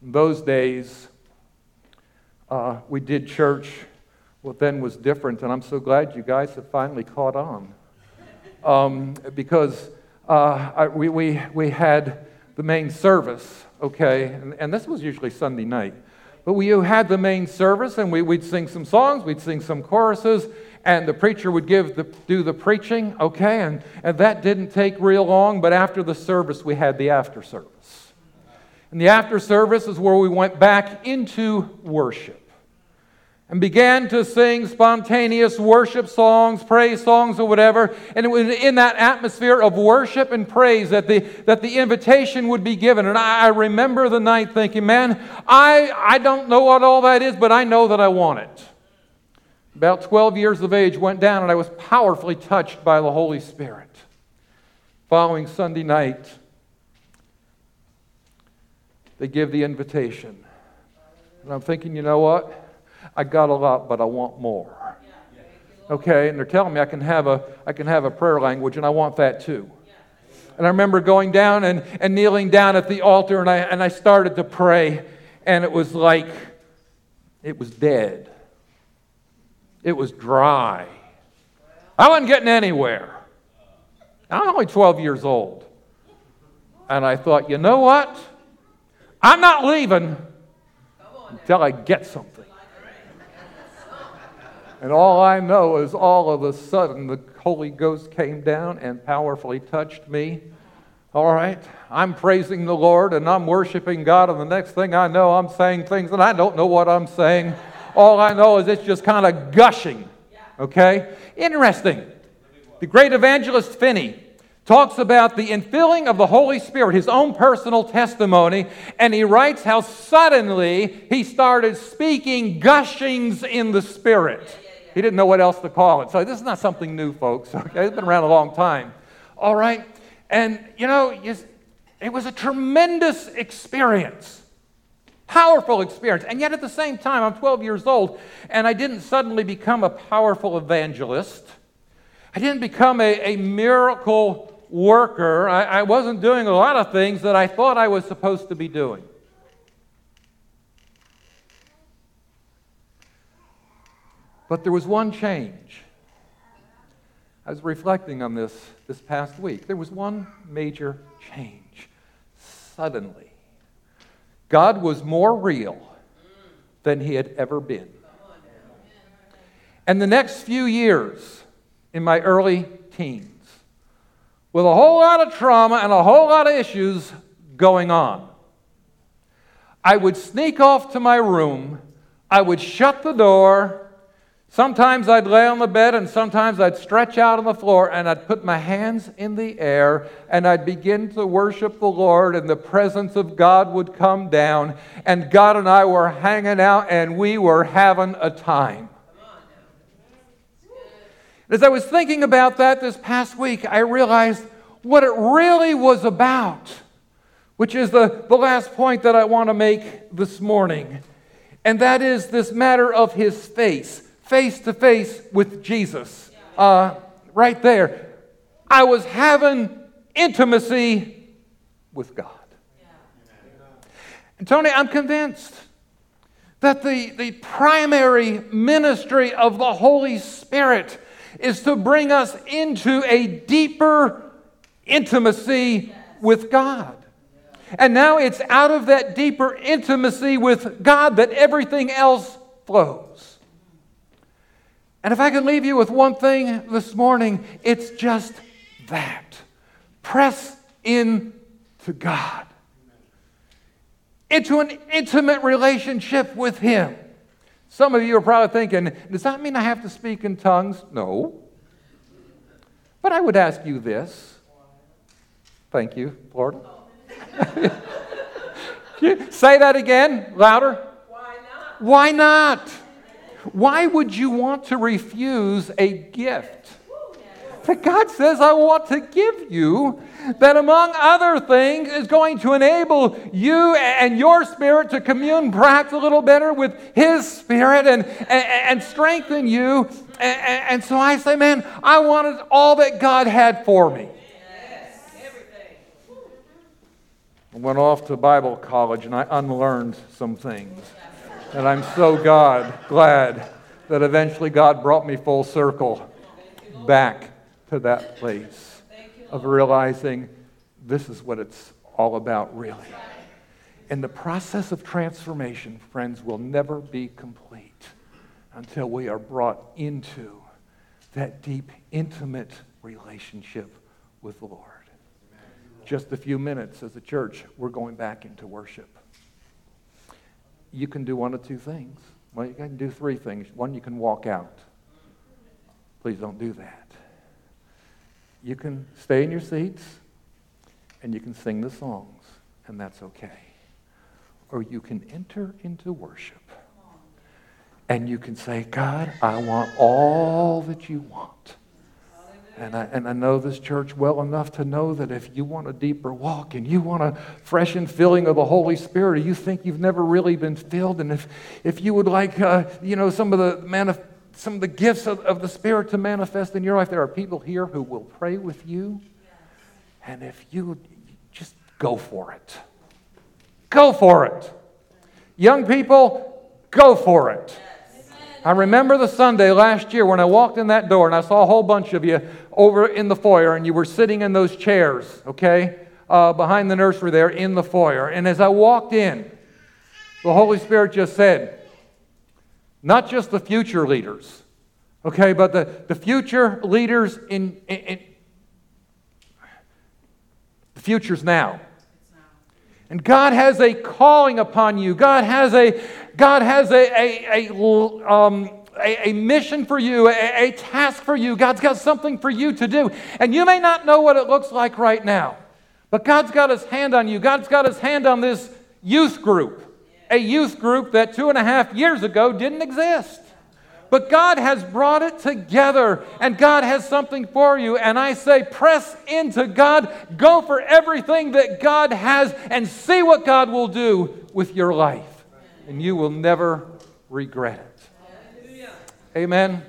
[0.00, 1.08] In those days,
[2.52, 3.70] uh, we did church
[4.42, 7.72] what then was different, and I'm so glad you guys have finally caught on
[8.62, 9.88] um, because
[10.28, 12.26] uh, I, we, we, we had
[12.56, 15.94] the main service, okay, and, and this was usually Sunday night.
[16.44, 19.82] But we had the main service, and we, would sing some songs, we'd sing some
[19.82, 20.46] choruses,
[20.84, 24.96] and the preacher would give the, do the preaching, okay, and, and that didn't take
[25.00, 28.12] real long, but after the service, we had the after service.
[28.90, 32.41] And the after service is where we went back into worship
[33.52, 37.94] and began to sing spontaneous worship songs, praise songs, or whatever.
[38.16, 42.48] And it was in that atmosphere of worship and praise that the, that the invitation
[42.48, 43.04] would be given.
[43.04, 47.20] And I, I remember the night thinking, man, I, I don't know what all that
[47.20, 48.64] is, but I know that I want it.
[49.76, 53.40] About 12 years of age, went down, and I was powerfully touched by the Holy
[53.40, 53.90] Spirit.
[55.10, 56.26] Following Sunday night,
[59.18, 60.42] they give the invitation.
[61.42, 62.61] And I'm thinking, you know what?
[63.16, 64.96] I got a lot, but I want more.
[65.90, 68.76] Okay, and they're telling me I can have a, I can have a prayer language,
[68.76, 69.70] and I want that too.
[70.56, 73.82] And I remember going down and, and kneeling down at the altar, and I, and
[73.82, 75.04] I started to pray,
[75.44, 76.28] and it was like
[77.42, 78.30] it was dead.
[79.82, 80.86] It was dry.
[81.98, 83.16] I wasn't getting anywhere.
[84.30, 85.66] I'm only 12 years old.
[86.88, 88.16] And I thought, you know what?
[89.20, 90.16] I'm not leaving
[91.30, 92.44] until I get something.
[94.82, 99.02] And all I know is all of a sudden the Holy Ghost came down and
[99.06, 100.40] powerfully touched me.
[101.14, 105.06] All right, I'm praising the Lord and I'm worshiping God, and the next thing I
[105.06, 107.54] know, I'm saying things and I don't know what I'm saying.
[107.94, 110.08] All I know is it's just kind of gushing.
[110.58, 111.14] Okay?
[111.36, 112.04] Interesting.
[112.80, 114.18] The great evangelist Finney
[114.64, 118.66] talks about the infilling of the Holy Spirit, his own personal testimony,
[118.98, 124.58] and he writes how suddenly he started speaking gushings in the Spirit.
[124.94, 126.10] He didn't know what else to call it.
[126.10, 127.54] So this is not something new, folks.
[127.62, 128.92] Okay, it's been around a long time.
[129.36, 129.84] All right,
[130.28, 131.10] and you know,
[132.00, 134.42] it was a tremendous experience,
[135.26, 138.20] powerful experience, and yet at the same time, I'm 12 years old,
[138.50, 141.46] and I didn't suddenly become a powerful evangelist.
[142.34, 145.48] I didn't become a, a miracle worker.
[145.48, 148.54] I, I wasn't doing a lot of things that I thought I was supposed to
[148.54, 149.04] be doing.
[154.52, 155.80] But there was one change.
[157.46, 158.52] I was reflecting on this
[158.86, 159.66] this past week.
[159.66, 160.98] There was one major
[161.34, 161.88] change.
[162.36, 163.32] Suddenly,
[164.50, 165.96] God was more real
[166.82, 167.88] than he had ever been.
[169.86, 171.44] And the next few years,
[171.94, 173.48] in my early teens,
[174.52, 177.10] with a whole lot of trauma and a whole lot of issues
[177.56, 178.28] going on,
[179.82, 181.80] I would sneak off to my room,
[182.30, 183.81] I would shut the door,
[184.54, 188.06] Sometimes I'd lay on the bed and sometimes I'd stretch out on the floor and
[188.06, 192.50] I'd put my hands in the air and I'd begin to worship the Lord and
[192.50, 194.76] the presence of God would come down
[195.06, 198.90] and God and I were hanging out and we were having a time.
[201.48, 204.44] As I was thinking about that this past week, I realized
[204.82, 206.70] what it really was about,
[207.56, 210.98] which is the, the last point that I want to make this morning.
[211.64, 214.02] And that is this matter of his face,
[214.32, 216.30] face to face with Jesus.
[216.56, 216.94] Uh,
[217.34, 218.14] right there.
[218.66, 219.78] I was having
[220.14, 221.28] intimacy
[221.92, 222.30] with God.
[224.38, 225.52] And Tony, I'm convinced
[226.60, 230.98] that the, the primary ministry of the Holy Spirit
[231.38, 234.32] is to bring us into a deeper
[234.86, 236.96] intimacy with God.
[237.78, 243.11] And now it's out of that deeper intimacy with God that everything else flows.
[245.04, 248.34] And if I can leave you with one thing this morning, it's just
[248.88, 249.36] that.
[250.02, 251.32] Press in
[251.84, 252.46] to God,
[254.30, 256.96] into an intimate relationship with Him.
[257.68, 260.84] Some of you are probably thinking, does that mean I have to speak in tongues?
[260.92, 261.42] No.
[263.00, 264.38] But I would ask you this.
[265.70, 266.56] Thank you, Lord.
[269.30, 270.86] Say that again, louder.
[271.08, 271.82] Why not?
[271.82, 272.72] Why not?
[273.50, 276.70] Why would you want to refuse a gift
[277.66, 280.02] that God says, I want to give you,
[280.38, 285.92] that among other things is going to enable you and your spirit to commune perhaps
[285.92, 289.88] a little better with His spirit and, and, and strengthen you.
[290.20, 290.40] And,
[290.70, 294.08] and so I say, man, I wanted all that God had for me.
[297.54, 300.80] I went off to Bible college and I unlearned some things.
[301.54, 303.50] And I'm so God glad
[303.88, 306.10] that eventually God brought me full circle
[306.86, 307.30] back
[307.68, 308.80] to that place
[309.30, 310.30] of realizing
[310.86, 312.86] this is what it's all about, really.
[313.90, 317.86] And the process of transformation, friends, will never be complete
[318.54, 320.42] until we are brought into
[321.12, 323.70] that deep, intimate relationship
[324.22, 324.68] with the Lord.
[325.84, 328.88] Just a few minutes as a church, we're going back into worship.
[330.72, 332.00] You can do one of two things.
[332.34, 333.48] Well, you can do three things.
[333.54, 334.58] One, you can walk out.
[336.00, 336.90] Please don't do that.
[338.42, 339.84] You can stay in your seats
[341.02, 342.24] and you can sing the songs,
[342.66, 343.38] and that's okay.
[344.50, 346.38] Or you can enter into worship
[347.88, 351.56] and you can say, God, I want all that you want.
[352.58, 355.68] And I, and I know this church well enough to know that if you want
[355.68, 359.16] a deeper walk and you want a fresh and filling of the Holy Spirit, or
[359.16, 361.26] you think you've never really been filled, and if,
[361.64, 365.06] if you would like, uh, you know, some of the manif- some of the gifts
[365.06, 368.00] of, of the Spirit to manifest in your life, there are people here who will
[368.00, 369.00] pray with you.
[370.06, 370.78] And if you
[371.30, 372.58] just go for it,
[373.70, 374.52] go for it.
[375.36, 377.56] Young people, go for it.
[378.44, 381.42] I remember the Sunday last year when I walked in that door and I saw
[381.42, 382.20] a whole bunch of you
[382.50, 386.74] over in the foyer and you were sitting in those chairs, okay, uh, behind the
[386.74, 388.08] nursery there in the foyer.
[388.08, 389.30] And as I walked in,
[390.24, 391.60] the Holy Spirit just said,
[392.82, 394.42] not just the future leaders,
[395.04, 397.98] okay, but the, the future leaders in, in, in
[400.74, 401.60] the future's now.
[402.92, 404.94] And God has a calling upon you.
[404.94, 405.80] God has a,
[406.14, 411.16] God has a, a, a, um, a, a mission for you, a, a task for
[411.16, 411.34] you.
[411.34, 412.90] God's got something for you to do.
[413.18, 415.38] And you may not know what it looks like right now,
[415.88, 417.18] but God's got his hand on you.
[417.18, 418.50] God's got his hand on this
[418.82, 419.74] youth group,
[420.10, 423.22] a youth group that two and a half years ago didn't exist.
[423.92, 427.76] But God has brought it together, and God has something for you.
[427.76, 433.26] And I say, press into God, go for everything that God has, and see what
[433.26, 435.26] God will do with your life.
[435.68, 436.66] And you will never
[437.10, 438.70] regret it.
[439.14, 439.62] Amen.